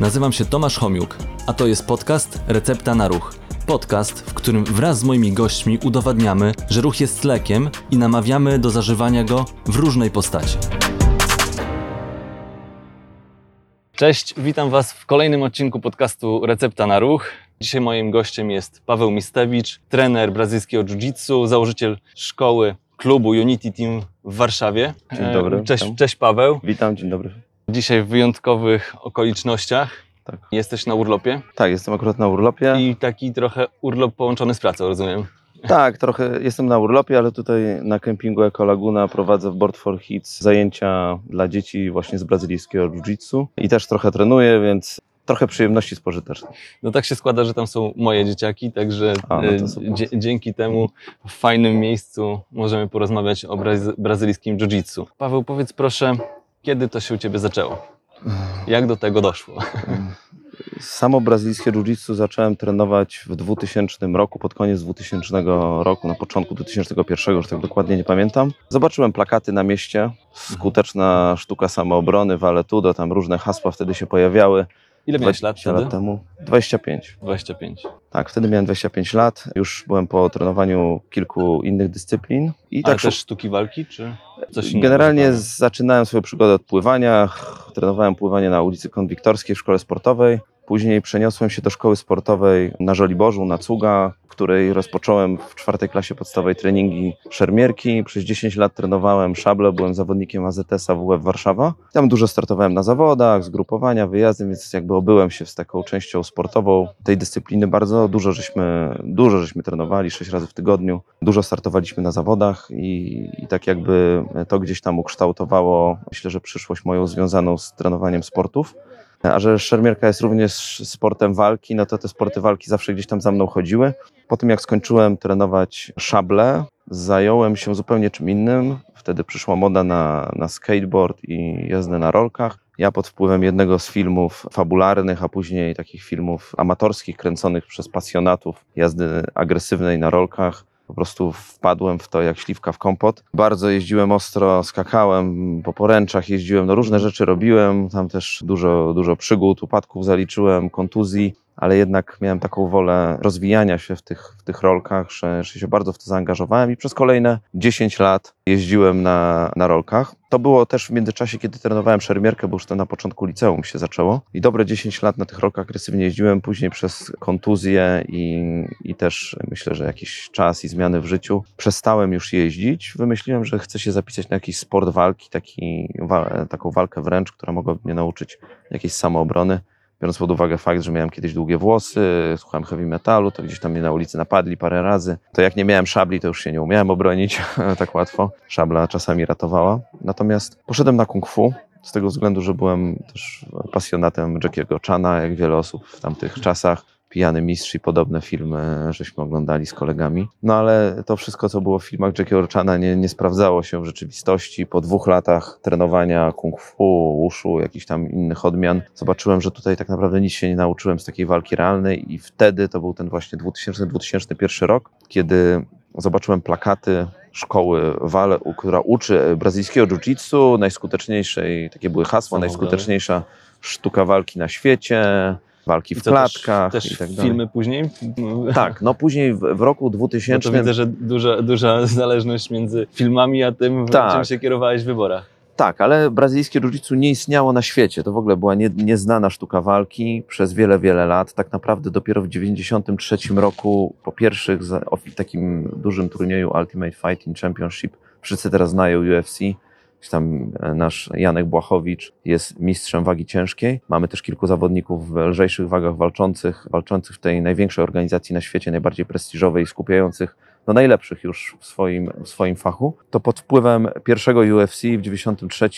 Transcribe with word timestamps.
Nazywam 0.00 0.32
się 0.32 0.44
Tomasz 0.44 0.78
Homiuk, 0.78 1.16
a 1.46 1.52
to 1.52 1.66
jest 1.66 1.86
podcast 1.86 2.40
Recepta 2.48 2.94
na 2.94 3.08
Ruch. 3.08 3.34
Podcast, 3.66 4.30
w 4.30 4.34
którym 4.34 4.64
wraz 4.64 4.98
z 4.98 5.04
moimi 5.04 5.32
gośćmi 5.32 5.78
udowadniamy, 5.84 6.52
że 6.70 6.80
ruch 6.80 7.00
jest 7.00 7.24
lekiem 7.24 7.70
i 7.90 7.96
namawiamy 7.96 8.58
do 8.58 8.70
zażywania 8.70 9.24
go 9.24 9.44
w 9.66 9.76
różnej 9.76 10.10
postaci. 10.10 10.58
Cześć, 13.92 14.34
witam 14.36 14.70
Was 14.70 14.92
w 14.92 15.06
kolejnym 15.06 15.42
odcinku 15.42 15.80
podcastu 15.80 16.46
Recepta 16.46 16.86
na 16.86 16.98
Ruch. 16.98 17.26
Dzisiaj 17.60 17.80
moim 17.80 18.10
gościem 18.10 18.50
jest 18.50 18.82
Paweł 18.86 19.10
Mistewicz, 19.10 19.80
trener 19.88 20.32
brazylijskiego 20.32 20.84
jiu-jitsu, 20.84 21.46
założyciel 21.46 21.98
szkoły 22.14 22.74
klubu 22.96 23.28
Unity 23.28 23.72
Team 23.72 24.02
w 24.24 24.36
Warszawie. 24.36 24.94
Dzień 25.16 25.32
dobry, 25.32 25.56
E, 25.58 25.64
Cześć, 25.64 25.82
witam. 25.84 25.96
cześć 25.96 26.16
Paweł. 26.16 26.60
Witam, 26.64 26.96
dzień 26.96 27.10
dobry. 27.10 27.45
Dzisiaj 27.68 28.02
w 28.02 28.06
wyjątkowych 28.08 28.94
okolicznościach. 29.00 29.90
Tak. 30.24 30.36
Jesteś 30.52 30.86
na 30.86 30.94
urlopie 30.94 31.40
Tak, 31.54 31.70
jestem 31.70 31.94
akurat 31.94 32.18
na 32.18 32.28
urlopie. 32.28 32.74
i 32.78 32.96
taki 32.96 33.32
trochę 33.32 33.66
urlop 33.80 34.14
połączony 34.14 34.54
z 34.54 34.60
pracą, 34.60 34.88
rozumiem. 34.88 35.24
Tak, 35.68 35.98
trochę 35.98 36.30
jestem 36.42 36.66
na 36.66 36.78
urlopie, 36.78 37.18
ale 37.18 37.32
tutaj 37.32 37.60
na 37.82 37.98
kempingu 37.98 38.42
Eco 38.42 38.64
Laguna 38.64 39.08
prowadzę 39.08 39.50
w 39.50 39.54
Board 39.54 39.76
for 39.76 40.00
Hits 40.00 40.40
zajęcia 40.40 41.18
dla 41.30 41.48
dzieci 41.48 41.90
właśnie 41.90 42.18
z 42.18 42.24
brazylijskiego 42.24 42.88
jiu-jitsu 42.88 43.46
i 43.56 43.68
też 43.68 43.86
trochę 43.86 44.10
trenuję, 44.12 44.60
więc 44.60 45.00
trochę 45.24 45.46
przyjemności 45.46 45.96
spożytecznych. 45.96 46.50
No 46.82 46.90
tak 46.90 47.04
się 47.04 47.14
składa, 47.14 47.44
że 47.44 47.54
tam 47.54 47.66
są 47.66 47.92
moje 47.96 48.24
dzieciaki, 48.24 48.72
także 48.72 49.14
A, 49.28 49.36
no 49.42 49.48
to 49.48 49.64
e, 49.64 49.68
super. 49.68 49.92
dzie- 49.92 50.08
dzięki 50.12 50.54
temu 50.54 50.88
w 51.28 51.32
fajnym 51.32 51.76
miejscu 51.80 52.40
możemy 52.52 52.88
porozmawiać 52.88 53.44
o 53.44 53.56
brazy- 53.56 53.94
brazylijskim 53.98 54.56
jiu-jitsu. 54.58 55.04
Paweł, 55.18 55.44
powiedz 55.44 55.72
proszę, 55.72 56.12
kiedy 56.66 56.88
to 56.88 57.00
się 57.00 57.14
u 57.14 57.18
Ciebie 57.18 57.38
zaczęło? 57.38 57.86
Jak 58.66 58.86
do 58.86 58.96
tego 58.96 59.20
doszło? 59.20 59.58
Samo 60.80 61.20
brazylijskie 61.20 61.72
jiu-jitsu 61.72 62.14
zacząłem 62.14 62.56
trenować 62.56 63.24
w 63.26 63.36
2000 63.36 64.06
roku, 64.06 64.38
pod 64.38 64.54
koniec 64.54 64.82
2000 64.82 65.42
roku, 65.82 66.08
na 66.08 66.14
początku 66.14 66.54
2001, 66.54 67.34
już 67.36 67.48
tak 67.48 67.60
dokładnie 67.60 67.96
nie 67.96 68.04
pamiętam. 68.04 68.52
Zobaczyłem 68.68 69.12
plakaty 69.12 69.52
na 69.52 69.62
mieście, 69.62 70.10
skuteczna 70.34 71.34
sztuka 71.38 71.68
samoobrony, 71.68 72.38
Valetudo, 72.38 72.94
tam 72.94 73.12
różne 73.12 73.38
hasła 73.38 73.70
wtedy 73.70 73.94
się 73.94 74.06
pojawiały. 74.06 74.66
Ile 75.06 75.18
miałeś 75.18 75.42
lat 75.42 75.56
20 75.56 75.70
wtedy? 75.70 75.82
lat 75.84 75.90
temu. 75.90 76.24
25. 76.40 77.16
25. 77.22 77.82
Tak, 78.10 78.30
wtedy 78.30 78.48
miałem 78.48 78.64
25 78.64 79.14
lat, 79.14 79.44
już 79.56 79.84
byłem 79.86 80.06
po 80.06 80.30
trenowaniu 80.30 81.00
kilku 81.10 81.62
innych 81.62 81.90
dyscyplin 81.90 82.52
i 82.70 82.82
Ale 82.84 82.94
tak 82.94 83.02
też 83.02 83.14
sztuki 83.18 83.48
walki, 83.48 83.86
czy 83.86 84.16
coś 84.52 84.70
innego? 84.70 84.82
generalnie 84.82 85.32
zaczynałem 85.32 86.06
swoją 86.06 86.22
przygodę 86.22 86.54
od 86.54 86.62
pływania. 86.62 87.28
Trenowałem 87.74 88.14
pływanie 88.14 88.50
na 88.50 88.62
ulicy 88.62 88.88
Konwiktorskiej 88.88 89.56
w 89.56 89.58
szkole 89.58 89.78
sportowej. 89.78 90.38
Później 90.66 91.02
przeniosłem 91.02 91.50
się 91.50 91.62
do 91.62 91.70
szkoły 91.70 91.96
sportowej 91.96 92.72
na 92.80 92.94
Żoliborzu, 92.94 93.44
na 93.44 93.58
Cuga, 93.58 94.12
w 94.22 94.28
której 94.28 94.72
rozpocząłem 94.72 95.38
w 95.38 95.54
czwartej 95.54 95.88
klasie 95.88 96.14
podstawowej 96.14 96.56
treningi 96.56 97.12
szermierki. 97.30 98.04
Przez 98.04 98.24
10 98.24 98.56
lat 98.56 98.74
trenowałem 98.74 99.36
szable, 99.36 99.72
byłem 99.72 99.94
zawodnikiem 99.94 100.44
AZS-a 100.44 100.94
WF 100.94 101.22
Warszawa. 101.22 101.74
Tam 101.92 102.08
dużo 102.08 102.28
startowałem 102.28 102.74
na 102.74 102.82
zawodach, 102.82 103.44
zgrupowania, 103.44 104.06
wyjazdy, 104.06 104.46
więc 104.46 104.72
jakby 104.72 104.94
obyłem 104.94 105.30
się 105.30 105.46
z 105.46 105.54
taką 105.54 105.82
częścią 105.82 106.22
sportową 106.22 106.88
tej 107.04 107.16
dyscypliny 107.16 107.66
bardzo. 107.66 108.08
Dużo 108.08 108.32
żeśmy, 108.32 108.96
dużo 109.04 109.38
żeśmy 109.38 109.62
trenowali, 109.62 110.10
6 110.10 110.30
razy 110.30 110.46
w 110.46 110.54
tygodniu. 110.54 111.00
Dużo 111.22 111.42
startowaliśmy 111.42 112.02
na 112.02 112.12
zawodach 112.12 112.68
i, 112.70 113.26
i 113.38 113.46
tak 113.46 113.66
jakby 113.66 114.24
to 114.48 114.58
gdzieś 114.58 114.80
tam 114.80 114.98
ukształtowało, 114.98 115.98
myślę, 116.10 116.30
że 116.30 116.40
przyszłość 116.40 116.84
moją 116.84 117.06
związaną 117.06 117.58
z 117.58 117.72
trenowaniem 117.72 118.22
sportów. 118.22 118.74
A 119.22 119.38
że 119.38 119.58
szermierka 119.58 120.06
jest 120.06 120.20
również 120.20 120.82
sportem 120.84 121.34
walki, 121.34 121.74
no 121.74 121.86
to 121.86 121.98
te 121.98 122.08
sporty 122.08 122.40
walki 122.40 122.70
zawsze 122.70 122.94
gdzieś 122.94 123.06
tam 123.06 123.20
za 123.20 123.32
mną 123.32 123.46
chodziły. 123.46 123.94
Po 124.28 124.36
tym 124.36 124.50
jak 124.50 124.60
skończyłem 124.60 125.16
trenować 125.16 125.92
szable, 125.98 126.64
zająłem 126.90 127.56
się 127.56 127.74
zupełnie 127.74 128.10
czym 128.10 128.30
innym. 128.30 128.78
Wtedy 128.94 129.24
przyszła 129.24 129.56
moda 129.56 129.84
na, 129.84 130.32
na 130.36 130.48
skateboard 130.48 131.18
i 131.24 131.66
jazdę 131.68 131.98
na 131.98 132.10
rolkach. 132.10 132.58
Ja 132.78 132.92
pod 132.92 133.08
wpływem 133.08 133.42
jednego 133.42 133.78
z 133.78 133.90
filmów 133.90 134.46
fabularnych, 134.52 135.22
a 135.22 135.28
później 135.28 135.74
takich 135.74 136.02
filmów 136.02 136.52
amatorskich 136.56 137.16
kręconych 137.16 137.66
przez 137.66 137.88
pasjonatów 137.88 138.64
jazdy 138.76 139.22
agresywnej 139.34 139.98
na 139.98 140.10
rolkach, 140.10 140.64
po 140.86 140.94
prostu 140.94 141.32
wpadłem 141.32 141.98
w 141.98 142.08
to 142.08 142.22
jak 142.22 142.38
śliwka 142.38 142.72
w 142.72 142.78
kompot. 142.78 143.24
Bardzo 143.34 143.70
jeździłem 143.70 144.12
ostro, 144.12 144.62
skakałem 144.62 145.62
po 145.62 145.72
poręczach, 145.72 146.28
jeździłem, 146.28 146.66
no 146.66 146.74
różne 146.74 147.00
rzeczy 147.00 147.24
robiłem. 147.24 147.88
Tam 147.88 148.08
też 148.08 148.42
dużo, 148.44 148.92
dużo 148.94 149.16
przygód, 149.16 149.62
upadków 149.62 150.04
zaliczyłem, 150.04 150.70
kontuzji, 150.70 151.34
ale 151.56 151.76
jednak 151.76 152.18
miałem 152.20 152.40
taką 152.40 152.68
wolę 152.68 153.18
rozwijania 153.20 153.78
się 153.78 153.96
w 153.96 154.02
tych, 154.02 154.34
w 154.38 154.42
tych 154.42 154.62
rolkach, 154.62 155.10
że, 155.10 155.44
że 155.44 155.60
się 155.60 155.68
bardzo 155.68 155.92
w 155.92 155.98
to 155.98 156.04
zaangażowałem 156.04 156.70
i 156.70 156.76
przez 156.76 156.94
kolejne 156.94 157.38
10 157.54 157.98
lat 157.98 158.34
jeździłem 158.46 159.02
na, 159.02 159.52
na 159.56 159.66
rolkach. 159.66 160.14
To 160.28 160.38
było 160.38 160.66
też 160.66 160.86
w 160.86 160.90
międzyczasie, 160.90 161.38
kiedy 161.38 161.58
trenowałem 161.58 162.00
szermierkę, 162.00 162.48
bo 162.48 162.54
już 162.54 162.66
to 162.66 162.74
na 162.74 162.86
początku 162.86 163.26
liceum 163.26 163.64
się 163.64 163.78
zaczęło. 163.78 164.20
I 164.34 164.40
dobre 164.40 164.66
10 164.66 165.02
lat 165.02 165.18
na 165.18 165.24
tych 165.24 165.38
rolkach 165.38 165.62
agresywnie 165.62 166.04
jeździłem, 166.04 166.40
później 166.40 166.70
przez 166.70 167.12
kontuzje 167.18 168.04
i, 168.08 168.44
i 168.84 168.94
też 168.94 169.36
myślę, 169.50 169.74
że 169.74 169.84
jakiś 169.84 170.30
czas 170.32 170.64
i 170.64 170.68
zmiany 170.68 171.00
w 171.00 171.06
życiu 171.06 171.44
przestałem 171.56 172.12
już 172.12 172.32
jeździć. 172.32 172.92
Wymyśliłem, 172.96 173.44
że 173.44 173.58
chcę 173.58 173.78
się 173.78 173.92
zapisać 173.92 174.28
na 174.28 174.36
jakiś 174.36 174.58
sport 174.58 174.88
walki, 174.88 175.30
taki, 175.30 175.94
wa, 175.98 176.46
taką 176.50 176.70
walkę 176.70 177.02
wręcz, 177.02 177.32
która 177.32 177.52
mogłaby 177.52 177.80
mnie 177.84 177.94
nauczyć 177.94 178.38
jakiejś 178.70 178.92
samoobrony. 178.92 179.60
Biorąc 180.02 180.18
pod 180.18 180.30
uwagę 180.30 180.58
fakt, 180.58 180.82
że 180.82 180.92
miałem 180.92 181.10
kiedyś 181.10 181.34
długie 181.34 181.58
włosy, 181.58 182.34
słuchałem 182.36 182.64
heavy 182.64 182.86
metalu, 182.86 183.30
to 183.30 183.42
gdzieś 183.42 183.60
tam 183.60 183.72
mnie 183.72 183.82
na 183.82 183.92
ulicy 183.92 184.18
napadli 184.18 184.56
parę 184.56 184.82
razy. 184.82 185.18
To 185.32 185.42
jak 185.42 185.56
nie 185.56 185.64
miałem 185.64 185.86
szabli, 185.86 186.20
to 186.20 186.28
już 186.28 186.42
się 186.42 186.52
nie 186.52 186.62
umiałem 186.62 186.90
obronić 186.90 187.42
tak 187.78 187.94
łatwo. 187.94 188.30
Szabla 188.48 188.88
czasami 188.88 189.26
ratowała. 189.26 189.80
Natomiast 190.00 190.62
poszedłem 190.66 190.96
na 190.96 191.06
kung 191.06 191.26
fu, 191.26 191.52
z 191.82 191.92
tego 191.92 192.08
względu, 192.08 192.40
że 192.40 192.54
byłem 192.54 193.02
też 193.12 193.46
pasjonatem 193.72 194.38
Jackiego 194.44 194.80
Chana, 194.86 195.20
jak 195.22 195.34
wiele 195.34 195.56
osób 195.56 195.86
w 195.86 196.00
tamtych 196.00 196.34
czasach. 196.34 196.95
Pijany 197.16 197.42
Mistrz 197.42 197.74
i 197.74 197.80
podobne 197.80 198.20
filmy 198.20 198.86
żeśmy 198.90 199.22
oglądali 199.22 199.66
z 199.66 199.72
kolegami. 199.72 200.28
No 200.42 200.54
ale 200.54 201.02
to 201.06 201.16
wszystko, 201.16 201.48
co 201.48 201.60
było 201.60 201.78
w 201.78 201.84
filmach 201.84 202.18
Jackiego 202.18 202.48
Chana 202.52 202.76
nie, 202.76 202.96
nie 202.96 203.08
sprawdzało 203.08 203.62
się 203.62 203.82
w 203.82 203.84
rzeczywistości. 203.84 204.66
Po 204.66 204.80
dwóch 204.80 205.06
latach 205.06 205.58
trenowania 205.62 206.32
kung 206.32 206.60
fu, 206.60 207.16
wushu, 207.16 207.60
jakichś 207.60 207.86
tam 207.86 208.10
innych 208.10 208.44
odmian, 208.44 208.82
zobaczyłem, 208.94 209.40
że 209.40 209.50
tutaj 209.50 209.76
tak 209.76 209.88
naprawdę 209.88 210.20
nic 210.20 210.32
się 210.32 210.48
nie 210.48 210.56
nauczyłem 210.56 210.98
z 210.98 211.04
takiej 211.04 211.26
walki 211.26 211.56
realnej 211.56 212.12
i 212.14 212.18
wtedy 212.18 212.68
to 212.68 212.80
był 212.80 212.94
ten 212.94 213.08
właśnie 213.08 213.38
2000-2001 213.38 214.66
rok, 214.66 214.90
kiedy 215.08 215.64
zobaczyłem 215.98 216.42
plakaty 216.42 217.06
szkoły 217.32 217.96
Wale, 218.00 218.38
która 218.56 218.80
uczy 218.80 219.36
brazylijskiego 219.36 219.86
jiu-jitsu, 219.86 220.58
najskuteczniejszej, 220.58 221.70
takie 221.70 221.90
były 221.90 222.04
hasła, 222.04 222.38
najskuteczniejsza 222.38 223.22
sztuka 223.60 224.04
walki 224.04 224.38
na 224.38 224.48
świecie, 224.48 225.02
walki 225.66 225.94
w 225.94 226.02
klatkach 226.02 226.72
też, 226.72 226.84
też 226.84 226.92
i 226.92 226.96
tak 226.96 227.08
dalej. 227.08 227.24
filmy 227.30 227.46
później? 227.46 227.90
Tak, 228.54 228.82
no 228.82 228.94
później 228.94 229.34
w, 229.34 229.38
w 229.38 229.60
roku 229.60 229.84
No 229.84 229.90
to 229.90 229.96
2000 229.96 230.52
widzę, 230.52 230.74
że 230.74 230.86
duża, 230.86 231.42
duża 231.42 231.86
zależność 231.86 232.50
między 232.50 232.86
filmami 232.92 233.42
a 233.44 233.52
tym, 233.52 233.86
Tak. 233.88 234.12
czym 234.12 234.24
się 234.24 234.38
kierowałeś 234.38 234.82
w 234.82 234.86
wyborach. 234.86 235.36
Tak, 235.56 235.80
ale 235.80 236.10
brazylijskie 236.10 236.60
jiu-jitsu 236.60 236.96
nie 236.96 237.10
istniało 237.10 237.52
na 237.52 237.62
świecie. 237.62 238.02
To 238.02 238.12
w 238.12 238.16
ogóle 238.16 238.36
była 238.36 238.54
nie, 238.54 238.70
nieznana 238.76 239.30
sztuka 239.30 239.60
walki 239.60 240.22
przez 240.28 240.52
wiele, 240.52 240.78
wiele 240.78 241.06
lat. 241.06 241.32
Tak 241.32 241.52
naprawdę 241.52 241.90
dopiero 241.90 242.22
w 242.22 242.28
1993 242.28 243.34
roku, 243.34 243.94
po 244.04 244.12
pierwszych 244.12 244.60
takim 245.14 245.72
dużym 245.76 246.08
turnieju 246.08 246.50
Ultimate 246.60 246.92
Fighting 246.92 247.38
Championship, 247.38 247.96
wszyscy 248.20 248.50
teraz 248.50 248.70
znają 248.70 249.18
UFC, 249.18 249.38
tam 250.10 250.52
e, 250.60 250.74
nasz 250.74 251.10
Janek 251.14 251.46
Błachowicz 251.46 252.12
jest 252.24 252.60
mistrzem 252.60 253.04
wagi 253.04 253.26
ciężkiej. 253.26 253.80
Mamy 253.88 254.08
też 254.08 254.22
kilku 254.22 254.46
zawodników 254.46 255.08
w 255.08 255.16
lżejszych 255.16 255.68
wagach 255.68 255.96
walczących, 255.96 256.66
walczących 256.70 257.16
w 257.16 257.18
tej 257.18 257.42
największej 257.42 257.82
organizacji 257.82 258.34
na 258.34 258.40
świecie, 258.40 258.70
najbardziej 258.70 259.06
prestiżowej 259.06 259.66
skupiających 259.66 260.36
no 260.66 260.74
najlepszych 260.74 261.24
już 261.24 261.56
w 261.60 261.66
swoim, 261.66 262.10
w 262.24 262.28
swoim 262.28 262.56
fachu. 262.56 262.96
To 263.10 263.20
pod 263.20 263.40
wpływem 263.40 263.88
pierwszego 264.04 264.40
UFC 264.40 264.82
w 264.82 265.00
93, 265.00 265.68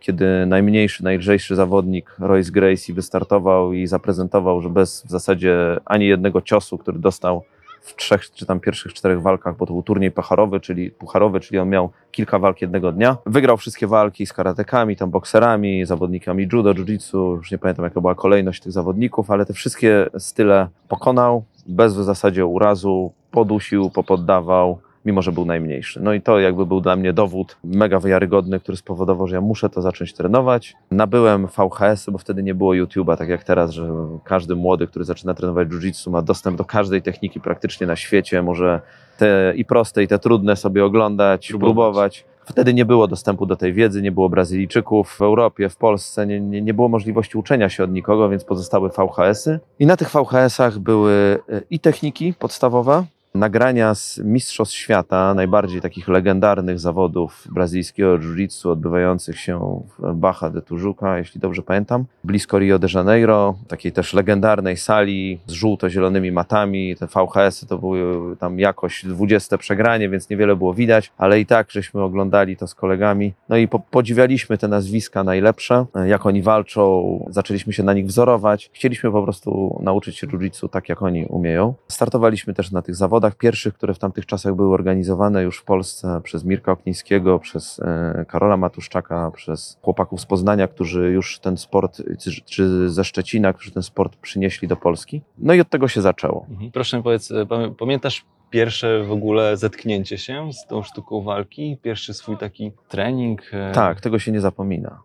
kiedy 0.00 0.46
najmniejszy, 0.46 1.04
najlżejszy 1.04 1.56
zawodnik 1.56 2.16
Royce 2.18 2.52
Gracie 2.52 2.94
wystartował 2.94 3.72
i 3.72 3.86
zaprezentował, 3.86 4.60
że 4.60 4.68
bez 4.68 5.02
w 5.06 5.10
zasadzie 5.10 5.80
ani 5.84 6.06
jednego 6.06 6.42
ciosu, 6.42 6.78
który 6.78 6.98
dostał 6.98 7.42
w 7.80 7.96
trzech 7.96 8.30
czy 8.30 8.46
tam 8.46 8.60
pierwszych 8.60 8.94
czterech 8.94 9.22
walkach, 9.22 9.56
bo 9.56 9.66
to 9.66 9.72
był 9.72 9.82
turniej 9.82 10.10
pucharowy, 10.10 10.60
czyli 10.60 10.90
pucharowy, 10.90 11.40
czyli 11.40 11.58
on 11.58 11.68
miał 11.68 11.90
kilka 12.10 12.38
walk 12.38 12.60
jednego 12.60 12.92
dnia. 12.92 13.16
Wygrał 13.26 13.56
wszystkie 13.56 13.86
walki 13.86 14.26
z 14.26 14.32
karatekami, 14.32 14.96
tam 14.96 15.10
bokserami, 15.10 15.86
zawodnikami 15.86 16.48
judo, 16.52 16.74
jiu-jitsu, 16.74 17.36
już 17.36 17.50
nie 17.50 17.58
pamiętam 17.58 17.84
jaka 17.84 18.00
była 18.00 18.14
kolejność 18.14 18.62
tych 18.62 18.72
zawodników, 18.72 19.30
ale 19.30 19.46
te 19.46 19.52
wszystkie 19.52 20.06
style 20.18 20.68
pokonał 20.88 21.44
bez 21.66 21.96
w 21.96 22.02
zasadzie 22.04 22.46
urazu, 22.46 23.12
podusił, 23.30 23.90
popoddawał 23.90 24.78
mimo 25.04 25.22
że 25.22 25.32
był 25.32 25.44
najmniejszy. 25.44 26.00
No 26.00 26.12
i 26.12 26.20
to 26.20 26.40
jakby 26.40 26.66
był 26.66 26.80
dla 26.80 26.96
mnie 26.96 27.12
dowód 27.12 27.56
mega 27.64 28.00
wiarygodny, 28.00 28.60
który 28.60 28.76
spowodował, 28.76 29.26
że 29.26 29.34
ja 29.34 29.40
muszę 29.40 29.70
to 29.70 29.82
zacząć 29.82 30.14
trenować. 30.14 30.74
Nabyłem 30.90 31.46
VHS, 31.46 32.10
bo 32.12 32.18
wtedy 32.18 32.42
nie 32.42 32.54
było 32.54 32.72
YouTube'a, 32.72 33.16
tak 33.16 33.28
jak 33.28 33.44
teraz, 33.44 33.70
że 33.70 33.88
każdy 34.24 34.56
młody, 34.56 34.86
który 34.86 35.04
zaczyna 35.04 35.34
trenować 35.34 35.68
jiu-jitsu 35.68 36.10
ma 36.10 36.22
dostęp 36.22 36.58
do 36.58 36.64
każdej 36.64 37.02
techniki 37.02 37.40
praktycznie 37.40 37.86
na 37.86 37.96
świecie, 37.96 38.42
może 38.42 38.80
te 39.18 39.52
i 39.56 39.64
proste 39.64 40.02
i 40.02 40.08
te 40.08 40.18
trudne 40.18 40.56
sobie 40.56 40.84
oglądać, 40.84 41.48
Próbować. 41.48 41.74
próbować. 41.74 42.24
Wtedy 42.44 42.74
nie 42.74 42.84
było 42.84 43.08
dostępu 43.08 43.46
do 43.46 43.56
tej 43.56 43.72
wiedzy, 43.72 44.02
nie 44.02 44.12
było 44.12 44.28
Brazylijczyków 44.28 45.08
w 45.18 45.22
Europie, 45.22 45.68
w 45.68 45.76
Polsce, 45.76 46.26
nie, 46.26 46.40
nie, 46.40 46.62
nie 46.62 46.74
było 46.74 46.88
możliwości 46.88 47.38
uczenia 47.38 47.68
się 47.68 47.84
od 47.84 47.92
nikogo, 47.92 48.28
więc 48.28 48.44
pozostały 48.44 48.88
VHS-y. 48.88 49.60
I 49.78 49.86
na 49.86 49.96
tych 49.96 50.10
VHS-ach 50.10 50.78
były 50.78 51.38
e, 51.48 51.60
i 51.70 51.80
techniki 51.80 52.34
podstawowe, 52.34 53.04
nagrania 53.34 53.94
z 53.94 54.18
Mistrzostw 54.18 54.76
Świata, 54.76 55.34
najbardziej 55.34 55.80
takich 55.80 56.08
legendarnych 56.08 56.78
zawodów 56.78 57.48
brazylijskiego 57.52 58.18
jiu-jitsu 58.18 58.70
odbywających 58.70 59.40
się 59.40 59.82
w 59.98 60.14
Baja 60.14 60.50
de 60.50 60.62
Tijuca, 60.62 61.18
jeśli 61.18 61.40
dobrze 61.40 61.62
pamiętam, 61.62 62.04
blisko 62.24 62.58
Rio 62.58 62.78
de 62.78 62.88
Janeiro, 62.94 63.54
takiej 63.68 63.92
też 63.92 64.14
legendarnej 64.14 64.76
sali 64.76 65.40
z 65.46 65.52
żółto-zielonymi 65.52 66.32
matami. 66.32 66.96
Te 66.96 67.06
VHS-y 67.06 67.66
to 67.66 67.78
były 67.78 68.36
tam 68.36 68.58
jakoś 68.58 69.04
20 69.04 69.58
przegranie, 69.58 70.08
więc 70.08 70.30
niewiele 70.30 70.56
było 70.56 70.74
widać, 70.74 71.12
ale 71.18 71.40
i 71.40 71.46
tak 71.46 71.70
żeśmy 71.70 72.02
oglądali 72.02 72.56
to 72.56 72.66
z 72.66 72.74
kolegami. 72.74 73.32
No 73.48 73.56
i 73.56 73.68
po 73.68 73.80
podziwialiśmy 73.80 74.58
te 74.58 74.68
nazwiska 74.68 75.24
najlepsze, 75.24 75.86
jak 76.06 76.26
oni 76.26 76.42
walczą, 76.42 77.26
zaczęliśmy 77.30 77.72
się 77.72 77.82
na 77.82 77.94
nich 77.94 78.06
wzorować. 78.06 78.70
Chcieliśmy 78.72 79.12
po 79.12 79.22
prostu 79.22 79.80
nauczyć 79.82 80.18
się 80.18 80.26
jiu-jitsu 80.26 80.68
tak, 80.68 80.88
jak 80.88 81.02
oni 81.02 81.26
umieją. 81.26 81.74
Startowaliśmy 81.88 82.54
też 82.54 82.70
na 82.70 82.82
tych 82.82 82.94
zawodach 82.94 83.29
pierwszych, 83.36 83.74
które 83.74 83.94
w 83.94 83.98
tamtych 83.98 84.26
czasach 84.26 84.54
były 84.54 84.74
organizowane 84.74 85.42
już 85.42 85.58
w 85.58 85.64
Polsce 85.64 86.20
przez 86.24 86.44
Mirka 86.44 86.72
Oknińskiego, 86.72 87.38
przez 87.38 87.78
e, 87.80 88.24
Karola 88.28 88.56
Matuszczaka, 88.56 89.30
przez 89.30 89.78
chłopaków 89.82 90.20
z 90.20 90.26
Poznania, 90.26 90.68
którzy 90.68 91.10
już 91.10 91.38
ten 91.38 91.56
sport, 91.56 92.02
czy, 92.46 92.90
ze 92.90 93.04
Szczecina, 93.04 93.52
którzy 93.52 93.70
ten 93.70 93.82
sport 93.82 94.16
przynieśli 94.16 94.68
do 94.68 94.76
Polski. 94.76 95.22
No 95.38 95.54
i 95.54 95.60
od 95.60 95.68
tego 95.70 95.88
się 95.88 96.00
zaczęło. 96.02 96.46
Mhm. 96.50 96.70
Proszę 96.70 96.96
mi 96.96 97.02
powiedz, 97.02 97.30
e, 97.30 97.46
pamię- 97.46 97.74
pamiętasz 97.74 98.24
pierwsze 98.50 99.04
w 99.04 99.12
ogóle 99.12 99.56
zetknięcie 99.56 100.18
się 100.18 100.52
z 100.52 100.66
tą 100.66 100.82
sztuką 100.82 101.22
walki? 101.22 101.78
Pierwszy 101.82 102.14
swój 102.14 102.36
taki 102.36 102.72
trening? 102.88 103.42
e, 103.52 103.72
Tak, 103.72 104.00
tego 104.00 104.18
się 104.18 104.32
nie 104.32 104.40
zapomina. 104.40 105.00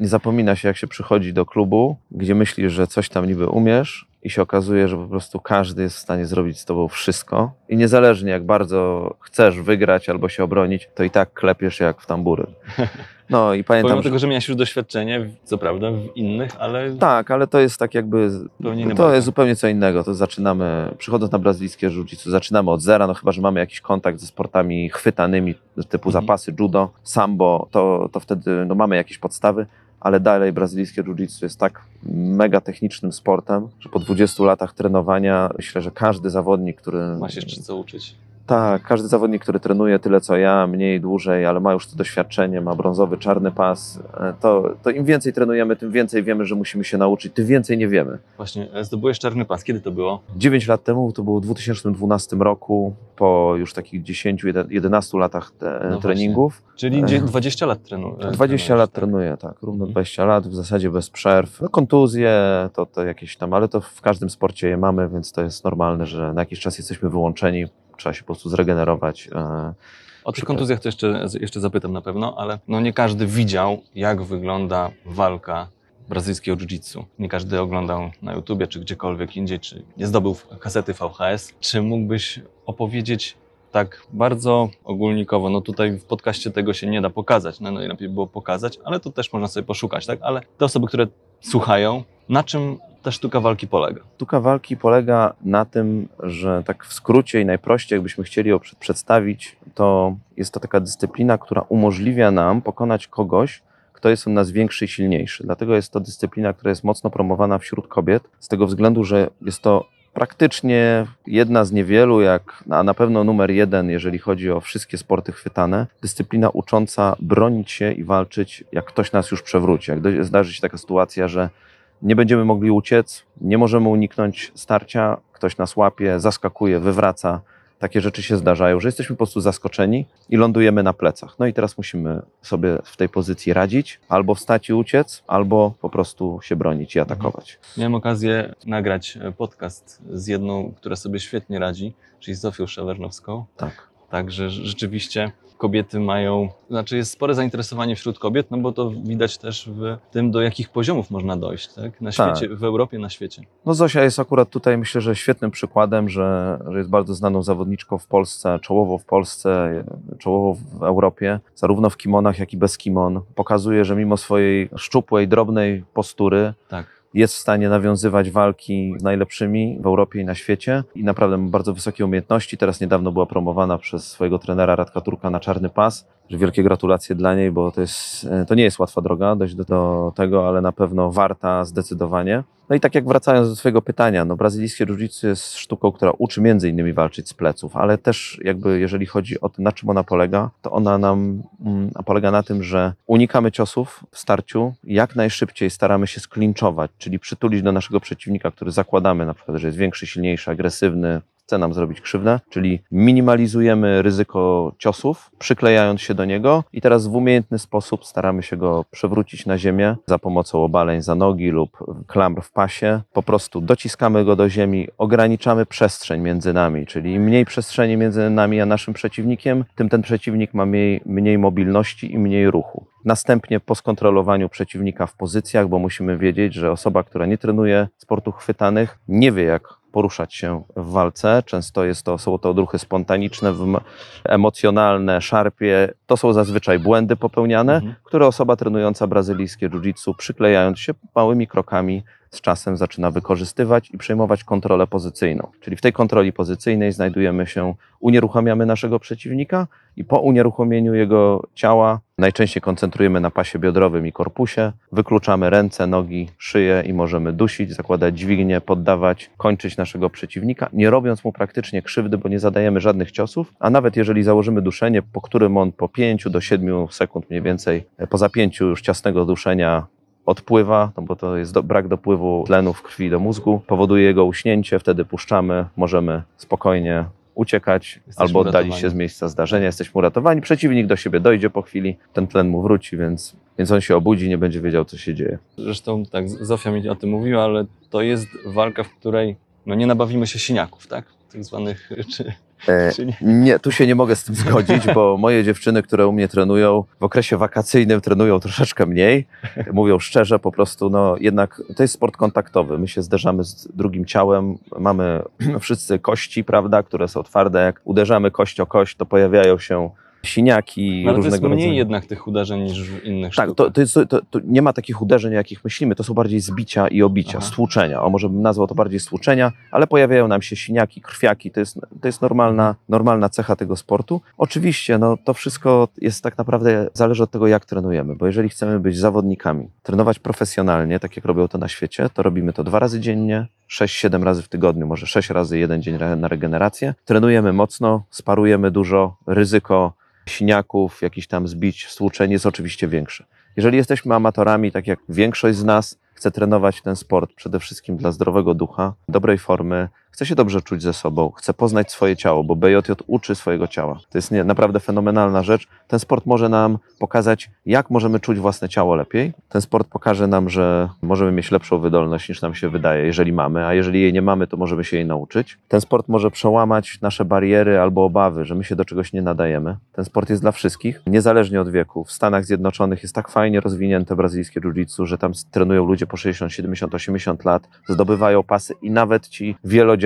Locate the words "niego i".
206.24-206.80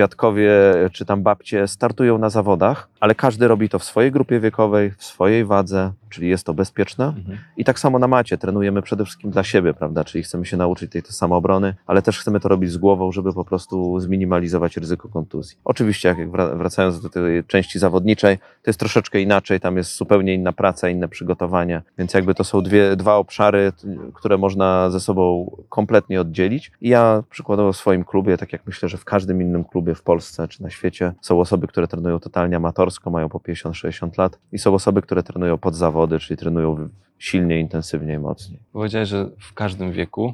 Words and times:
wielodziadkowie 0.03 0.51
czy 0.91 1.05
tam 1.05 1.23
babcie 1.23 1.67
startują 1.67 2.17
na 2.17 2.29
zawodach, 2.29 2.89
ale 2.99 3.15
każdy 3.15 3.47
robi 3.47 3.69
to 3.69 3.79
w 3.79 3.83
swojej 3.83 4.11
grupie 4.11 4.39
wiekowej, 4.39 4.91
w 4.91 5.03
swojej 5.03 5.45
wadze, 5.45 5.91
czyli 6.13 6.29
jest 6.29 6.45
to 6.45 6.53
bezpieczne. 6.53 7.05
Mhm. 7.05 7.37
I 7.57 7.63
tak 7.63 7.79
samo 7.79 7.99
na 7.99 8.07
macie 8.07 8.37
trenujemy 8.37 8.81
przede 8.81 9.05
wszystkim 9.05 9.31
dla 9.31 9.43
siebie, 9.43 9.73
prawda? 9.73 10.03
Czyli 10.03 10.23
chcemy 10.23 10.45
się 10.45 10.57
nauczyć 10.57 10.91
tej, 10.91 11.03
tej 11.03 11.11
samoobrony, 11.11 11.75
ale 11.87 12.01
też 12.01 12.19
chcemy 12.19 12.39
to 12.39 12.49
robić 12.49 12.71
z 12.71 12.77
głową, 12.77 13.11
żeby 13.11 13.33
po 13.33 13.45
prostu 13.45 13.99
zminimalizować 13.99 14.77
ryzyko 14.77 15.09
kontuzji. 15.09 15.57
Oczywiście, 15.63 16.09
jak 16.09 16.17
wra- 16.31 16.57
wracając 16.57 17.01
do 17.01 17.09
tej 17.09 17.43
części 17.43 17.79
zawodniczej, 17.79 18.37
to 18.37 18.69
jest 18.69 18.79
troszeczkę 18.79 19.21
inaczej, 19.21 19.59
tam 19.59 19.77
jest 19.77 19.97
zupełnie 19.97 20.33
inna 20.33 20.53
praca, 20.53 20.89
inne 20.89 21.07
przygotowanie, 21.07 21.81
więc 21.97 22.13
jakby 22.13 22.35
to 22.35 22.43
są 22.43 22.61
dwie, 22.61 22.95
dwa 22.95 23.15
obszary, 23.15 23.71
które 24.13 24.37
można 24.37 24.89
ze 24.89 24.99
sobą 24.99 25.51
kompletnie 25.69 26.21
oddzielić. 26.21 26.71
I 26.81 26.89
ja 26.89 27.23
przykładowo 27.29 27.73
w 27.73 27.77
swoim 27.77 28.03
klubie, 28.03 28.37
tak 28.37 28.53
jak 28.53 28.61
myślę, 28.65 28.89
że 28.89 28.97
w 28.97 29.05
każdym 29.05 29.41
innym 29.41 29.63
klubie 29.63 29.95
w 29.95 30.01
Polsce 30.01 30.47
czy 30.47 30.63
na 30.63 30.69
świecie, 30.69 31.13
są 31.21 31.39
osoby, 31.39 31.67
które 31.67 31.87
trenują 31.87 32.19
totalnie 32.19 32.55
amatorsko, 32.55 33.09
mają 33.09 33.29
po 33.29 33.39
50-60 33.39 34.17
lat 34.17 34.39
i 34.51 34.59
są 34.59 34.73
osoby, 34.73 35.01
które 35.01 35.23
trenują 35.23 35.57
pod 35.57 35.75
zawody, 36.03 36.19
czyli 36.19 36.37
trenują 36.37 36.89
silniej, 37.19 37.61
intensywniej, 37.61 38.19
mocniej. 38.19 38.59
Powiedziałeś, 38.73 39.09
że 39.09 39.29
w 39.39 39.53
każdym 39.53 39.91
wieku 39.91 40.33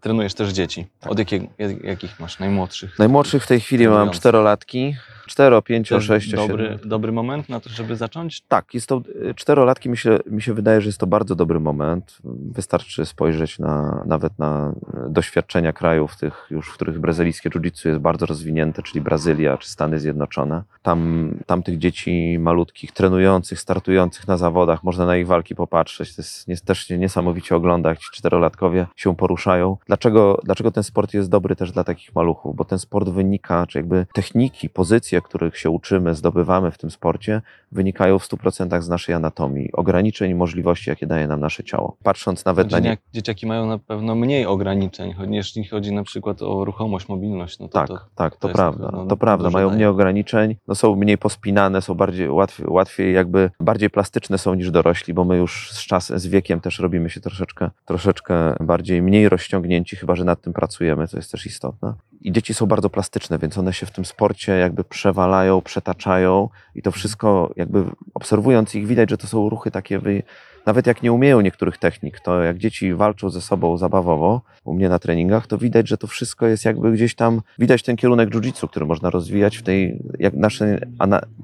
trenujesz 0.00 0.34
też 0.34 0.50
dzieci. 0.52 0.86
Tak. 1.00 1.12
Od 1.12 1.18
jakiego, 1.18 1.46
jakich 1.82 2.20
masz? 2.20 2.38
Najmłodszych? 2.38 2.98
Najmłodszych 2.98 3.44
w 3.44 3.46
tej 3.46 3.60
chwili 3.60 3.88
mam 3.88 4.10
czterolatki, 4.10 4.94
cztero, 5.28 5.62
pięcio, 5.62 5.94
Też 5.94 6.04
sześcio, 6.04 6.36
dobry, 6.36 6.68
siedmiu. 6.68 6.88
dobry 6.88 7.12
moment 7.12 7.48
na 7.48 7.60
to, 7.60 7.68
żeby 7.70 7.96
zacząć? 7.96 8.40
Tak, 8.40 8.74
jest 8.74 8.86
to 8.86 9.02
y, 9.30 9.34
czterolatki, 9.34 9.88
mi 9.88 9.96
się, 9.96 10.18
mi 10.26 10.42
się 10.42 10.54
wydaje, 10.54 10.80
że 10.80 10.88
jest 10.88 10.98
to 10.98 11.06
bardzo 11.06 11.34
dobry 11.34 11.60
moment. 11.60 12.18
Wystarczy 12.52 13.06
spojrzeć 13.06 13.58
na, 13.58 14.02
nawet 14.06 14.38
na 14.38 14.72
y, 15.06 15.10
doświadczenia 15.10 15.72
krajów, 15.72 16.16
tych 16.16 16.46
już, 16.50 16.68
w 16.68 16.74
których 16.74 16.98
brazylijskie 17.00 17.50
jiu-jitsu 17.50 17.88
jest 17.88 18.00
bardzo 18.00 18.26
rozwinięte, 18.26 18.82
czyli 18.82 19.00
Brazylia 19.00 19.58
czy 19.58 19.70
Stany 19.70 20.00
Zjednoczone. 20.00 20.62
Tam, 20.82 21.30
tam 21.46 21.62
tych 21.62 21.78
dzieci 21.78 22.36
malutkich, 22.40 22.92
trenujących, 22.92 23.60
startujących 23.60 24.28
na 24.28 24.36
zawodach, 24.36 24.84
można 24.84 25.06
na 25.06 25.16
ich 25.16 25.26
walki 25.26 25.54
popatrzeć. 25.54 26.16
To 26.16 26.22
jest 26.48 26.64
też 26.64 26.90
niesamowicie 26.90 27.56
ogląda, 27.56 27.90
jak 27.90 27.98
ci 27.98 28.08
czterolatkowie 28.12 28.86
się 28.96 29.16
poruszają. 29.16 29.76
Dlaczego, 29.86 30.40
dlaczego 30.44 30.70
ten 30.70 30.82
sport 30.82 31.14
jest 31.14 31.30
dobry 31.30 31.56
też 31.56 31.72
dla 31.72 31.84
takich 31.84 32.14
maluchów? 32.14 32.56
Bo 32.56 32.64
ten 32.64 32.78
sport 32.78 33.08
wynika, 33.08 33.66
czy 33.66 33.78
jakby 33.78 34.06
techniki, 34.12 34.68
pozycje, 34.68 35.17
których 35.22 35.58
się 35.58 35.70
uczymy, 35.70 36.14
zdobywamy 36.14 36.70
w 36.70 36.78
tym 36.78 36.90
sporcie, 36.90 37.42
wynikają 37.72 38.18
w 38.18 38.28
100% 38.28 38.82
z 38.82 38.88
naszej 38.88 39.14
anatomii, 39.14 39.72
ograniczeń 39.72 40.30
i 40.30 40.34
możliwości, 40.34 40.90
jakie 40.90 41.06
daje 41.06 41.28
nam 41.28 41.40
nasze 41.40 41.64
ciało. 41.64 41.96
Patrząc 42.02 42.44
nawet 42.44 42.70
na 42.70 42.78
nie. 42.78 42.98
Dzieciaki, 43.12 43.46
mają 43.46 43.66
na 43.66 43.78
pewno 43.78 44.14
mniej 44.14 44.46
ograniczeń, 44.46 45.12
choć 45.12 45.28
jeśli 45.30 45.64
chodzi 45.64 45.92
na 45.92 46.02
przykład 46.02 46.42
o 46.42 46.64
ruchomość, 46.64 47.08
mobilność, 47.08 47.58
no 47.58 47.68
to, 47.68 47.78
Tak, 47.78 47.88
to 47.88 47.98
tak, 48.14 48.36
to, 48.36 48.48
to 48.48 48.54
prawda. 48.54 48.84
pewno 48.86 49.06
to 49.06 49.16
prawda. 49.16 49.50
Mają 49.50 49.66
daje. 49.66 49.76
mniej 49.76 49.88
ograniczeń, 49.88 50.56
no 50.68 50.74
są 50.74 50.96
mniej 50.96 51.18
pospinane, 51.18 51.82
są 51.82 51.94
bardziej 51.94 52.30
łatwiej, 52.30 52.66
łatwiej 52.66 53.14
jakby 53.14 53.50
bardziej 53.60 53.90
plastyczne 53.90 54.38
są 54.38 54.54
niż 54.54 54.70
dorośli, 54.70 55.14
bo 55.14 55.24
my 55.24 55.36
już 55.36 55.70
z 55.72 55.86
czasem, 55.86 56.18
z 56.18 56.26
wiekiem 56.26 56.60
też 56.60 56.78
robimy 56.78 57.10
się 57.10 57.20
troszeczkę, 57.20 57.70
troszeczkę 57.84 58.54
bardziej 58.60 59.02
mniej 59.02 59.28
rozciągnięci, 59.28 59.96
chyba 59.96 60.14
że 60.14 60.24
nad 60.24 60.40
tym 60.40 60.52
pracujemy, 60.52 61.08
co 61.08 61.16
jest 61.16 61.32
też 61.32 61.46
istotne. 61.46 61.94
I 62.20 62.32
dzieci 62.32 62.54
są 62.54 62.66
bardzo 62.66 62.90
plastyczne, 62.90 63.38
więc 63.38 63.58
one 63.58 63.72
się 63.72 63.86
w 63.86 63.90
tym 63.90 64.04
sporcie 64.04 64.52
jakby 64.52 64.84
przewalają, 64.84 65.60
przetaczają 65.60 66.48
i 66.74 66.82
to 66.82 66.92
wszystko 66.92 67.52
jakby 67.56 67.84
obserwując 68.14 68.74
ich 68.74 68.86
widać, 68.86 69.10
że 69.10 69.18
to 69.18 69.26
są 69.26 69.48
ruchy 69.48 69.70
takie 69.70 70.00
nawet 70.66 70.86
jak 70.86 71.02
nie 71.02 71.12
umieją 71.12 71.40
niektórych 71.40 71.78
technik, 71.78 72.20
to 72.20 72.42
jak 72.42 72.58
dzieci 72.58 72.94
walczą 72.94 73.30
ze 73.30 73.40
sobą 73.40 73.76
zabawowo, 73.76 74.42
u 74.64 74.74
mnie 74.74 74.88
na 74.88 74.98
treningach, 74.98 75.46
to 75.46 75.58
widać, 75.58 75.88
że 75.88 75.98
to 75.98 76.06
wszystko 76.06 76.46
jest 76.46 76.64
jakby 76.64 76.92
gdzieś 76.92 77.14
tam, 77.14 77.42
widać 77.58 77.82
ten 77.82 77.96
kierunek 77.96 78.30
jiu-jitsu, 78.30 78.68
który 78.68 78.86
można 78.86 79.10
rozwijać 79.10 79.56
w 79.56 79.62
tej 79.62 80.02
jak 80.18 80.34
naszej 80.34 80.78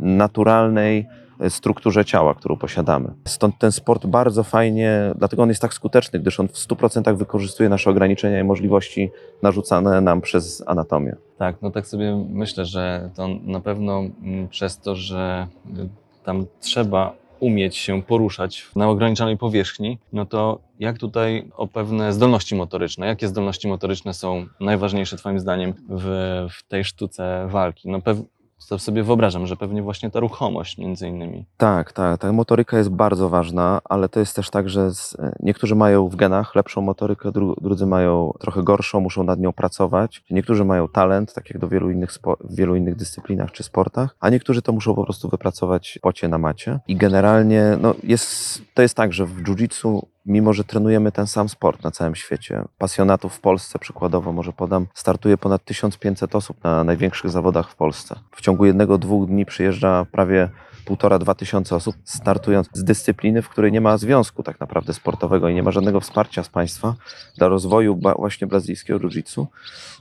naturalnej 0.01 1.07
strukturze 1.49 2.05
ciała, 2.05 2.35
którą 2.35 2.57
posiadamy. 2.57 3.09
Stąd 3.25 3.59
ten 3.59 3.73
sport 3.73 4.07
bardzo 4.07 4.45
fajnie, 4.45 5.13
dlatego 5.17 5.43
on 5.43 5.49
jest 5.49 5.63
tak 5.63 5.75
skuteczny, 5.75 6.21
gdyż 6.21 6.41
on 6.41 6.49
w 6.49 6.53
100% 6.53 7.17
wykorzystuje 7.17 7.69
nasze 7.69 7.91
ograniczenia 7.91 8.41
i 8.41 8.45
możliwości 8.45 9.11
narzucane 9.43 10.01
nam 10.01 10.21
przez 10.21 10.63
anatomię. 10.67 11.17
Tak, 11.39 11.57
no 11.63 11.71
tak 11.71 11.87
sobie 11.87 12.25
myślę, 12.31 12.65
że 12.65 13.11
to 13.15 13.29
na 13.43 13.61
pewno 13.61 13.99
mm, 13.99 14.49
przez 14.49 14.81
to, 14.81 14.97
że 14.97 15.47
y, 15.79 15.89
tam 16.25 16.47
trzeba 16.61 17.13
umieć 17.41 17.77
się 17.77 18.03
poruszać 18.03 18.67
na 18.77 18.89
ograniczonej 18.89 19.37
powierzchni, 19.37 19.99
no 20.13 20.27
to 20.27 20.59
jak 20.79 20.99
tutaj 20.99 21.51
o 21.57 21.67
pewne 21.67 22.13
zdolności 22.13 22.55
motoryczne, 22.55 23.07
jakie 23.07 23.29
zdolności 23.29 23.69
motoryczne 23.69 24.15
są 24.15 24.47
najważniejsze 24.61 25.17
Twoim 25.17 25.41
zdaniem 25.41 25.75
w, 25.89 26.47
w 26.51 26.69
tej 26.69 26.85
sztuce 26.85 27.47
walki? 27.51 27.89
No 27.89 28.01
to 28.69 28.79
sobie 28.79 29.03
wyobrażam, 29.03 29.47
że 29.47 29.57
pewnie 29.57 29.83
właśnie 29.83 30.11
ta 30.11 30.21
ruchomość 30.21 30.79
między 30.79 31.09
innymi. 31.09 31.45
Tak, 31.57 31.93
tak, 31.93 32.21
ta 32.21 32.33
motoryka 32.33 32.79
jest 32.79 32.91
bardzo 32.91 33.29
ważna, 33.29 33.81
ale 33.85 34.09
to 34.09 34.21
jest 34.21 34.37
też 34.37 34.51
tak, 34.51 34.69
że 34.69 34.91
z, 34.91 35.17
niektórzy 35.41 35.75
mają 35.75 36.09
w 36.09 36.17
genach 36.17 36.55
lepszą 36.55 36.81
motorykę, 36.81 37.33
dru, 37.33 37.57
drudzy 37.61 37.87
mają 37.87 38.33
trochę 38.41 38.63
gorszą, 38.63 39.01
muszą 39.01 39.25
nad 39.25 39.41
nią 39.41 39.53
pracować. 39.53 40.25
Niektórzy 40.31 40.65
mają 40.65 40.89
talent, 40.89 41.35
tak 41.35 41.51
jak 41.51 41.59
do 41.59 41.69
wielu 41.69 41.91
innych 41.91 42.13
spo, 42.13 42.37
w 42.41 42.57
wielu 42.57 42.77
innych 42.77 42.97
dyscyplinach 42.97 43.53
czy 43.53 43.63
sportach, 43.63 44.17
a 44.21 44.31
niektórzy 44.31 44.63
to 44.63 44.73
muszą 44.73 44.95
po 44.95 45.05
prostu 45.05 45.29
wypracować 45.29 45.99
pocie 46.03 46.29
na 46.29 46.39
macie. 46.39 46.81
I 46.89 46.97
generalnie 46.97 47.79
no, 47.81 47.95
jest, 48.03 48.63
to 48.75 48.83
jest 48.83 48.95
tak, 48.95 49.13
że 49.13 49.27
w 49.27 49.43
jiu-jitsu 49.43 50.01
mimo 50.27 50.53
że 50.53 50.65
trenujemy 50.65 51.13
ten 51.13 51.27
sam 51.27 51.49
sport 51.49 51.85
na 51.85 51.91
całym 51.91 52.15
świecie. 52.15 52.65
Pasjonatów 52.79 53.35
w 53.35 53.41
Polsce, 53.41 53.79
przykładowo 53.79 54.33
może 54.33 54.53
podam, 54.53 54.87
startuje 54.95 55.39
ponad 55.39 55.65
1500 55.65 56.35
osób 56.35 56.65
na 56.65 56.85
największych 56.85 57.31
zawodach 57.31 57.71
w 57.71 57.77
Polsce. 57.77 58.17
W 58.31 58.41
ciągu 58.41 58.65
jednego, 58.65 58.99
dwóch 58.99 59.29
dni 59.29 59.47
przyjeżdża 59.47 60.07
prawie 60.13 60.49
półtora, 60.85 61.19
dwa 61.19 61.35
tysiące 61.35 61.77
osób, 61.77 61.97
startując 62.05 62.69
z 62.73 62.85
dyscypliny, 62.85 63.43
w 63.43 63.49
której 63.49 63.73
nie 63.73 63.81
ma 63.81 63.99
związku 63.99 64.43
tak 64.43 64.61
naprawdę 64.61 64.93
sportowego 64.93 65.49
i 65.49 65.55
nie 65.55 65.63
ma 65.63 65.71
żadnego 65.71 66.01
wsparcia 66.01 66.43
z 66.43 66.49
państwa 66.49 66.95
dla 67.39 67.49
rozwoju 67.49 68.01
właśnie 68.17 68.47
brazylijskiego 68.47 69.01
jiu-jitsu, 69.01 69.47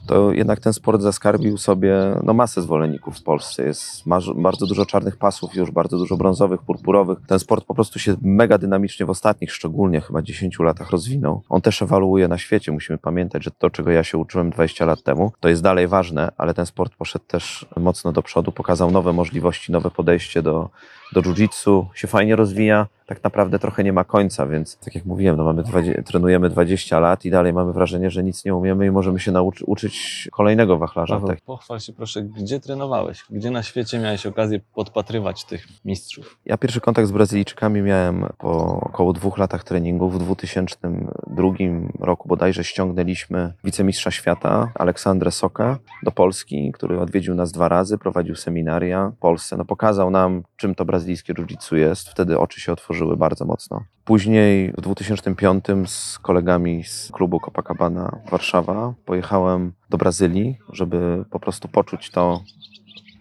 to 0.06 0.32
jednak 0.32 0.60
ten 0.60 0.72
sport 0.72 1.02
zaskarbił 1.02 1.58
sobie 1.58 1.96
no, 2.22 2.34
masę 2.34 2.62
zwolenników 2.62 3.18
w 3.18 3.22
Polsce. 3.22 3.64
Jest 3.64 4.02
bardzo 4.36 4.66
dużo 4.66 4.86
czarnych 4.86 5.16
pasów 5.16 5.54
już, 5.54 5.70
bardzo 5.70 5.98
dużo 5.98 6.16
brązowych, 6.16 6.62
purpurowych. 6.62 7.18
Ten 7.26 7.38
sport 7.38 7.64
po 7.64 7.74
prostu 7.74 7.98
się 7.98 8.16
mega 8.22 8.58
dynamicznie 8.58 9.06
w 9.06 9.10
ostatnich, 9.10 9.52
szczególnie 9.52 10.00
10 10.22 10.58
latach 10.58 10.90
rozwinął. 10.90 11.42
On 11.48 11.60
też 11.60 11.82
ewoluuje 11.82 12.28
na 12.28 12.38
świecie. 12.38 12.72
Musimy 12.72 12.98
pamiętać, 12.98 13.44
że 13.44 13.50
to, 13.50 13.70
czego 13.70 13.90
ja 13.90 14.04
się 14.04 14.18
uczyłem 14.18 14.50
20 14.50 14.84
lat 14.84 15.02
temu, 15.02 15.32
to 15.40 15.48
jest 15.48 15.62
dalej 15.62 15.88
ważne, 15.88 16.32
ale 16.38 16.54
ten 16.54 16.66
sport 16.66 16.94
poszedł 16.94 17.24
też 17.24 17.66
mocno 17.76 18.12
do 18.12 18.22
przodu, 18.22 18.52
pokazał 18.52 18.90
nowe 18.90 19.12
możliwości, 19.12 19.72
nowe 19.72 19.90
podejście 19.90 20.42
do, 20.42 20.70
do 21.12 21.20
jiu-jitsu, 21.22 21.86
się 21.94 22.08
fajnie 22.08 22.36
rozwija. 22.36 22.86
Tak 23.06 23.24
naprawdę 23.24 23.58
trochę 23.58 23.84
nie 23.84 23.92
ma 23.92 24.04
końca, 24.04 24.46
więc 24.46 24.78
tak 24.78 24.94
jak 24.94 25.04
mówiłem, 25.04 25.36
no 25.36 25.44
mamy 25.44 25.62
20, 25.62 26.02
trenujemy 26.02 26.50
20 26.50 27.00
lat 27.00 27.24
i 27.24 27.30
dalej 27.30 27.52
mamy 27.52 27.72
wrażenie, 27.72 28.10
że 28.10 28.24
nic 28.24 28.44
nie 28.44 28.54
umiemy 28.54 28.86
i 28.86 28.90
możemy 28.90 29.20
się 29.20 29.32
nauczyć 29.32 29.62
uczyć 29.66 30.28
kolejnego 30.32 30.78
wachlarza. 30.78 31.14
Paweł, 31.14 31.28
Tak. 31.28 31.40
pochwal 31.40 31.80
się 31.80 31.92
proszę, 31.92 32.22
gdzie 32.22 32.60
trenowałeś? 32.60 33.24
Gdzie 33.30 33.50
na 33.50 33.62
świecie 33.62 33.98
miałeś 33.98 34.26
okazję 34.26 34.60
podpatrywać 34.74 35.44
tych 35.44 35.66
mistrzów? 35.84 36.38
Ja 36.46 36.56
pierwszy 36.58 36.80
kontakt 36.80 37.08
z 37.08 37.12
Brazylijczykami 37.12 37.82
miałem 37.82 38.26
po 38.38 38.80
około 38.80 39.12
dwóch 39.12 39.38
latach 39.38 39.64
treningu. 39.64 40.10
W 40.10 40.18
2002 40.18 41.52
roku 42.00 42.28
bodajże 42.28 42.64
ściągnęliśmy 42.64 43.52
wicemistrza 43.64 44.10
świata 44.10 44.72
Aleksandrę 44.74 45.30
Soka 45.30 45.78
do 46.02 46.10
Polski, 46.12 46.72
który 46.72 47.00
odwiedził 47.00 47.34
nas 47.34 47.52
dwa 47.52 47.68
razy, 47.68 47.98
prowadził 47.98 48.34
seminaria 48.36 49.12
w 49.16 49.18
Polsce. 49.18 49.56
No, 49.56 49.64
pokazał 49.64 50.10
nam, 50.10 50.42
czym 50.56 50.74
to 50.74 50.84
brazylijskie 50.94 51.34
jiu-jitsu 51.34 51.76
jest. 51.76 52.08
Wtedy 52.08 52.38
oczy 52.38 52.60
się 52.60 52.72
otworzyły 52.72 53.16
bardzo 53.16 53.44
mocno. 53.44 53.84
Później 54.04 54.72
w 54.72 54.80
2005 54.80 55.64
z 55.86 56.18
kolegami 56.18 56.84
z 56.84 57.10
klubu 57.12 57.40
Copacabana 57.40 58.18
Warszawa 58.30 58.94
pojechałem 59.04 59.72
do 59.90 59.98
Brazylii, 59.98 60.58
żeby 60.72 61.24
po 61.30 61.40
prostu 61.40 61.68
poczuć 61.68 62.10
to, 62.10 62.40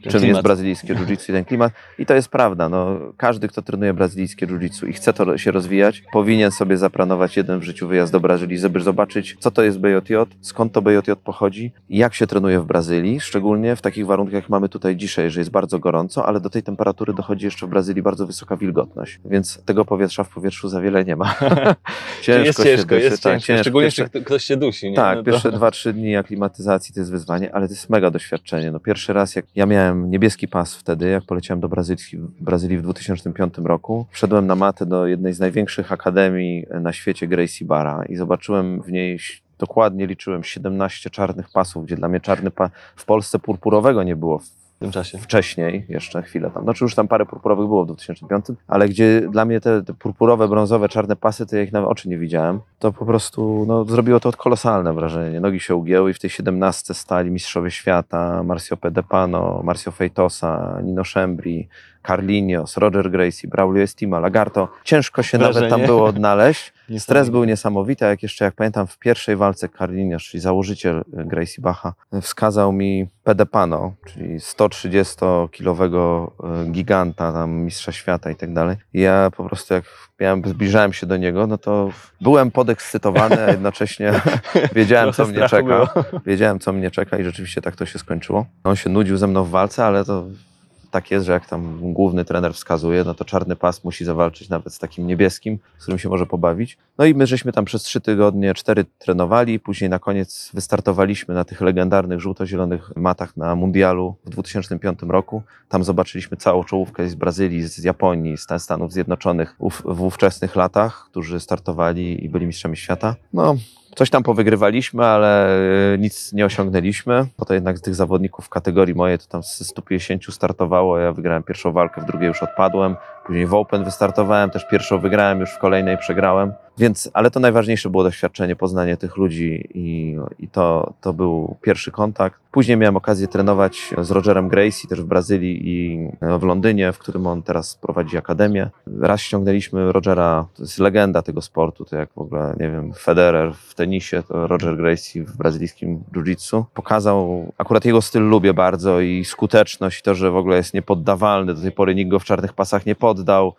czym 0.10 0.19
klimat. 0.19 0.36
jest 0.36 0.43
brazylijskie 0.43 0.95
jiu-jitsu 0.95 1.29
i 1.29 1.33
ten 1.33 1.45
klimat. 1.45 1.74
I 2.00 2.05
to 2.05 2.13
jest 2.15 2.27
prawda. 2.29 2.69
No, 2.69 3.00
każdy, 3.17 3.48
kto 3.48 3.62
trenuje 3.62 3.93
brazylijskie 3.93 4.48
jiu-jitsu 4.48 4.89
i 4.89 4.93
chce 4.93 5.13
to 5.13 5.38
się 5.38 5.51
rozwijać, 5.51 6.03
powinien 6.13 6.51
sobie 6.51 6.77
zaplanować 6.77 7.38
jeden 7.38 7.60
w 7.60 7.63
życiu 7.63 7.88
wyjazd 7.88 8.12
do 8.13 8.19
Brazylii, 8.19 8.57
żeby 8.57 8.79
zobaczyć, 8.79 9.36
co 9.39 9.51
to 9.51 9.63
jest 9.63 9.79
BJJ, 9.79 10.15
skąd 10.41 10.74
to 10.74 10.81
BJJ 10.81 11.12
pochodzi 11.24 11.72
jak 11.89 12.13
się 12.13 12.27
trenuje 12.27 12.60
w 12.60 12.65
Brazylii, 12.65 13.19
szczególnie 13.19 13.75
w 13.75 13.82
takich 13.82 14.06
warunkach, 14.06 14.34
jak 14.34 14.49
mamy 14.49 14.69
tutaj 14.69 14.95
dzisiaj, 14.95 15.30
że 15.32 15.39
jest 15.39 15.51
bardzo 15.51 15.80
gorąco, 15.80 16.25
ale 16.25 16.39
do 16.39 16.49
tej 16.49 16.63
temperatury 16.63 17.13
dochodzi 17.13 17.45
jeszcze 17.45 17.67
w 17.67 17.69
Brazylii 17.69 18.01
bardzo 18.01 18.27
wysoka 18.27 18.58
wilgotność, 18.58 19.19
więc 19.25 19.63
tego 19.65 19.86
powietrza 19.86 20.23
w 20.23 20.30
powietrzu 20.30 20.69
za 20.69 20.82
wiele 20.82 21.06
nie 21.06 21.15
ma. 21.15 21.36
Czyli 22.21 22.45
jest 22.45 22.58
się 22.60 22.63
ciężko, 22.63 22.95
jest 22.95 23.23
tak, 23.23 23.41
ciężko. 23.41 23.63
Szczególnie, 23.63 23.88
Pierwsze- 23.88 24.10
ktoś 24.10 24.43
się 24.43 24.58
dusi. 24.58 24.89
Nie? 24.89 24.95
tak, 24.95 25.17
No 25.17 25.23
to- 25.23 25.32
pierwsze 25.32 25.51
dwa, 25.51 25.71
trzy 25.71 25.93
dni 25.93 26.15
aklimatyzacji 26.15 26.93
to 26.93 26.99
jest 26.99 27.12
wyzwanie, 27.12 27.56
ale 27.56 27.67
to 27.67 27.73
jest 27.73 27.89
mega 27.89 28.12
doświadczenie. 28.12 28.71
No 28.71 28.80
pierwszy 28.80 29.13
raz, 29.13 29.36
jak 29.36 29.45
ja 29.56 29.65
miałem 29.65 29.92
niebieski 29.93 30.47
pas 30.47 30.75
wtedy, 30.75 31.10
jak 31.10 31.23
poleciałem 31.23 31.62
do 31.62 31.69
Brazylii, 31.69 32.27
Brazylii 32.39 32.77
w 32.77 32.82
2005 32.82 33.53
roku, 33.58 34.06
wszedłem 34.12 34.47
na 34.47 34.56
matę 34.56 34.86
do 34.86 35.08
jednej 35.08 35.34
z 35.34 35.39
największych 35.39 35.91
akademii 35.91 36.65
na 36.82 36.93
świecie, 36.93 37.27
Gracie 37.27 37.65
Barra 37.65 38.06
i 38.06 38.15
zobaczyłem 38.15 38.82
w 38.82 38.91
niej 38.91 39.19
dokładnie 39.60 40.08
liczyłem 40.08 40.43
17 40.43 41.10
czarnych 41.10 41.49
pasów, 41.53 41.86
gdzie 41.86 41.95
dla 41.95 42.08
mnie 42.08 42.19
czarny 42.19 42.51
pas 42.51 42.71
w 42.95 43.06
Polsce 43.06 43.39
purpurowego 43.39 44.03
nie 44.03 44.15
było 44.15 44.41
tym 44.84 44.91
czasie. 44.91 45.17
wcześniej, 45.17 45.86
jeszcze 45.89 46.22
chwilę 46.22 46.52
tam, 46.52 46.63
znaczy 46.63 46.84
już 46.84 46.96
tam 46.96 47.08
parę 47.08 47.26
purpurowych 47.26 47.67
było 47.67 47.84
w 47.84 47.88
2005, 47.88 48.46
ale 48.67 48.89
gdzie 48.89 49.22
dla 49.32 49.46
mnie 49.46 49.62
te, 49.62 49.84
te 49.84 49.93
purpurowe, 49.93 50.48
brązowe, 50.48 50.89
czarne 50.89 51.15
pasy, 51.15 51.46
to 51.46 51.56
ja 51.56 51.62
ich 51.62 51.72
na 51.72 51.88
oczy 51.88 52.10
nie 52.10 52.17
widziałem, 52.17 52.60
to 52.80 52.91
po 52.91 53.06
prostu 53.06 53.65
no, 53.67 53.86
zrobiło 53.86 54.19
to 54.19 54.32
kolosalne 54.32 54.93
wrażenie. 54.93 55.39
Nogi 55.39 55.60
się 55.60 55.76
ugięły 55.76 56.12
i 56.12 56.13
w 56.13 56.19
tej 56.19 56.30
17 56.30 56.93
stali 56.93 57.32
mistrzowie 57.32 57.72
świata, 57.72 58.43
Marcio 58.43 58.78
Pedepano, 58.78 59.62
Marcio 59.63 59.91
Feitosa, 59.91 60.80
Nino 60.84 61.04
Szembri, 61.04 61.67
Carlinhos, 62.07 62.77
Roger 62.77 63.11
Gracie, 63.11 63.47
Braulio 63.47 63.83
Estima, 63.83 64.19
Lagarto. 64.19 64.67
Ciężko 64.83 65.23
się 65.23 65.37
nawet 65.37 65.53
tam 65.53 65.63
Wrażenie. 65.63 65.87
było 65.87 66.05
odnaleźć. 66.05 66.73
Stres 66.97 67.29
był 67.29 67.43
niesamowity, 67.43 68.05
a 68.05 68.09
jak 68.09 68.23
jeszcze, 68.23 68.45
jak 68.45 68.53
pamiętam, 68.53 68.87
w 68.87 68.99
pierwszej 68.99 69.35
walce 69.35 69.69
Carlinhos, 69.69 70.23
czyli 70.23 70.41
założyciel 70.41 70.97
e, 70.97 71.23
Gracie 71.25 71.61
Bacha, 71.61 71.93
wskazał 72.21 72.71
mi 72.73 73.07
Pedepano, 73.23 73.93
czyli 74.05 74.39
130-kilowego 74.39 76.31
e, 76.43 76.71
giganta, 76.71 77.33
tam 77.33 77.51
mistrza 77.51 77.91
świata 77.91 78.31
i 78.31 78.35
tak 78.35 78.53
dalej. 78.53 78.77
I 78.93 79.01
ja 79.01 79.31
po 79.37 79.43
prostu 79.43 79.73
jak 79.73 79.83
miałem, 80.19 80.41
zbliżałem 80.45 80.93
się 80.93 81.07
do 81.07 81.17
niego, 81.17 81.47
no 81.47 81.57
to 81.57 81.89
byłem 82.21 82.51
podekscytowany, 82.51 83.45
a 83.45 83.51
jednocześnie 83.51 84.13
wiedziałem, 84.75 85.13
co 85.13 85.25
mnie 85.25 85.49
czeka. 85.49 85.63
było. 85.63 85.87
Wiedziałem, 86.25 86.59
co 86.59 86.73
mnie 86.73 86.91
czeka 86.91 87.17
i 87.17 87.23
rzeczywiście 87.23 87.61
tak 87.61 87.75
to 87.75 87.85
się 87.85 87.99
skończyło. 87.99 88.45
On 88.63 88.75
się 88.75 88.89
nudził 88.89 89.17
ze 89.17 89.27
mną 89.27 89.43
w 89.43 89.49
walce, 89.49 89.85
ale 89.85 90.05
to 90.05 90.25
tak 90.93 91.12
jest, 91.12 91.25
że 91.25 91.32
jak 91.32 91.45
tam 91.45 91.93
główny 91.93 92.25
trener 92.25 92.53
wskazuje, 92.53 93.03
no 93.03 93.13
to 93.13 93.25
czarny 93.25 93.56
pas 93.56 93.84
musi 93.84 94.06
zawalczyć 94.06 94.49
nawet 94.49 94.73
z 94.73 94.79
takim 94.79 95.08
niebieskim, 95.08 95.60
z 95.77 95.82
którym 95.82 95.99
się 95.99 96.10
może 96.10 96.25
pobawić. 96.25 96.77
No 96.97 97.06
i 97.06 97.13
my 97.15 97.27
żeśmy 97.27 97.51
tam 97.51 97.65
przez 97.65 97.84
trzy 97.84 98.01
tygodnie, 98.01 98.53
cztery 98.53 98.86
trenowali, 98.99 99.60
później 99.60 99.89
na 99.89 99.99
koniec 99.99 100.51
wystartowaliśmy 100.53 101.36
na 101.36 101.45
tych 101.45 101.62
legendarnych 101.62 102.19
żółto-zielonych 102.19 102.95
matach 102.95 103.38
na 103.38 103.56
mundialu 103.56 104.15
w 104.25 104.29
2005 104.29 104.99
roku. 105.08 105.43
Tam 105.69 105.84
zobaczyliśmy 105.84 106.38
całą 106.38 106.63
czołówkę 106.63 107.10
z 107.10 107.15
Brazylii, 107.15 107.62
z 107.62 107.84
Japonii, 107.84 108.38
z 108.38 108.47
Stanów 108.58 108.93
Zjednoczonych 108.93 109.56
w 109.86 110.01
ówczesnych 110.01 110.56
latach, 110.56 111.06
którzy 111.12 111.39
startowali 111.39 112.25
i 112.25 112.29
byli 112.29 112.45
mistrzami 112.45 112.77
świata. 112.77 113.15
No, 113.34 113.56
Coś 113.95 114.10
tam 114.10 114.23
powygrywaliśmy, 114.23 115.06
ale 115.06 115.58
y, 115.93 115.97
nic 115.99 116.34
nie 116.34 116.45
osiągnęliśmy. 116.45 117.25
To 117.47 117.53
jednak 117.53 117.77
z 117.77 117.82
tych 117.82 117.95
zawodników 117.95 118.45
w 118.45 118.49
kategorii 118.49 118.95
mojej 118.95 119.19
to 119.19 119.25
tam 119.27 119.43
z 119.43 119.67
150 119.67 120.34
startowało. 120.34 120.97
Ja 120.97 121.13
wygrałem 121.13 121.43
pierwszą 121.43 121.71
walkę, 121.71 122.01
w 122.01 122.06
drugiej 122.06 122.27
już 122.27 122.43
odpadłem. 122.43 122.95
Później 123.25 123.45
w 123.45 123.53
Open 123.53 123.84
wystartowałem, 123.84 124.49
też 124.49 124.67
pierwszą 124.67 124.99
wygrałem, 124.99 125.39
już 125.39 125.49
w 125.49 125.60
kolejnej 125.60 125.97
przegrałem. 125.97 126.53
Więc, 126.77 127.09
ale 127.13 127.31
to 127.31 127.39
najważniejsze 127.39 127.89
było 127.89 128.03
doświadczenie, 128.03 128.55
poznanie 128.55 128.97
tych 128.97 129.17
ludzi 129.17 129.69
i, 129.73 130.17
i 130.39 130.47
to, 130.47 130.93
to 131.01 131.13
był 131.13 131.55
pierwszy 131.62 131.91
kontakt. 131.91 132.39
Później 132.51 132.77
miałem 132.77 132.97
okazję 132.97 133.27
trenować 133.27 133.93
z 133.97 134.12
Rogerem 134.12 134.47
Gracie 134.47 134.88
też 134.88 135.01
w 135.01 135.05
Brazylii 135.05 135.69
i 135.69 136.07
w 136.39 136.43
Londynie, 136.43 136.91
w 136.91 136.97
którym 136.97 137.27
on 137.27 137.43
teraz 137.43 137.75
prowadzi 137.75 138.17
akademię. 138.17 138.69
Raz 139.01 139.21
ściągnęliśmy 139.21 139.91
Rogera, 139.91 140.45
to 140.55 140.63
jest 140.63 140.79
legenda 140.79 141.21
tego 141.21 141.41
sportu, 141.41 141.86
to 141.86 141.95
jak 141.95 142.09
w 142.15 142.17
ogóle, 142.17 142.55
nie 142.59 142.71
wiem, 142.71 142.93
Federer 142.93 143.53
w 143.53 143.75
tenisie, 143.75 144.23
to 144.23 144.47
Roger 144.47 144.77
Gracie 144.77 145.23
w 145.23 145.38
brazylijskim 145.38 146.03
jiu-jitsu. 146.13 146.63
Pokazał, 146.73 147.51
akurat 147.57 147.86
jego 147.86 148.01
styl 148.01 148.23
lubię 148.23 148.53
bardzo 148.53 149.01
i 149.01 149.25
skuteczność 149.25 149.99
i 149.99 150.03
to, 150.03 150.15
że 150.15 150.31
w 150.31 150.36
ogóle 150.36 150.57
jest 150.57 150.73
niepoddawalny, 150.73 151.53
do 151.53 151.62
tej 151.62 151.71
pory 151.71 151.95
nikt 151.95 152.12
go 152.12 152.19
w 152.19 152.23
czarnych 152.23 152.53
pasach 152.53 152.86
nie 152.86 152.95
poddał. 152.95 153.53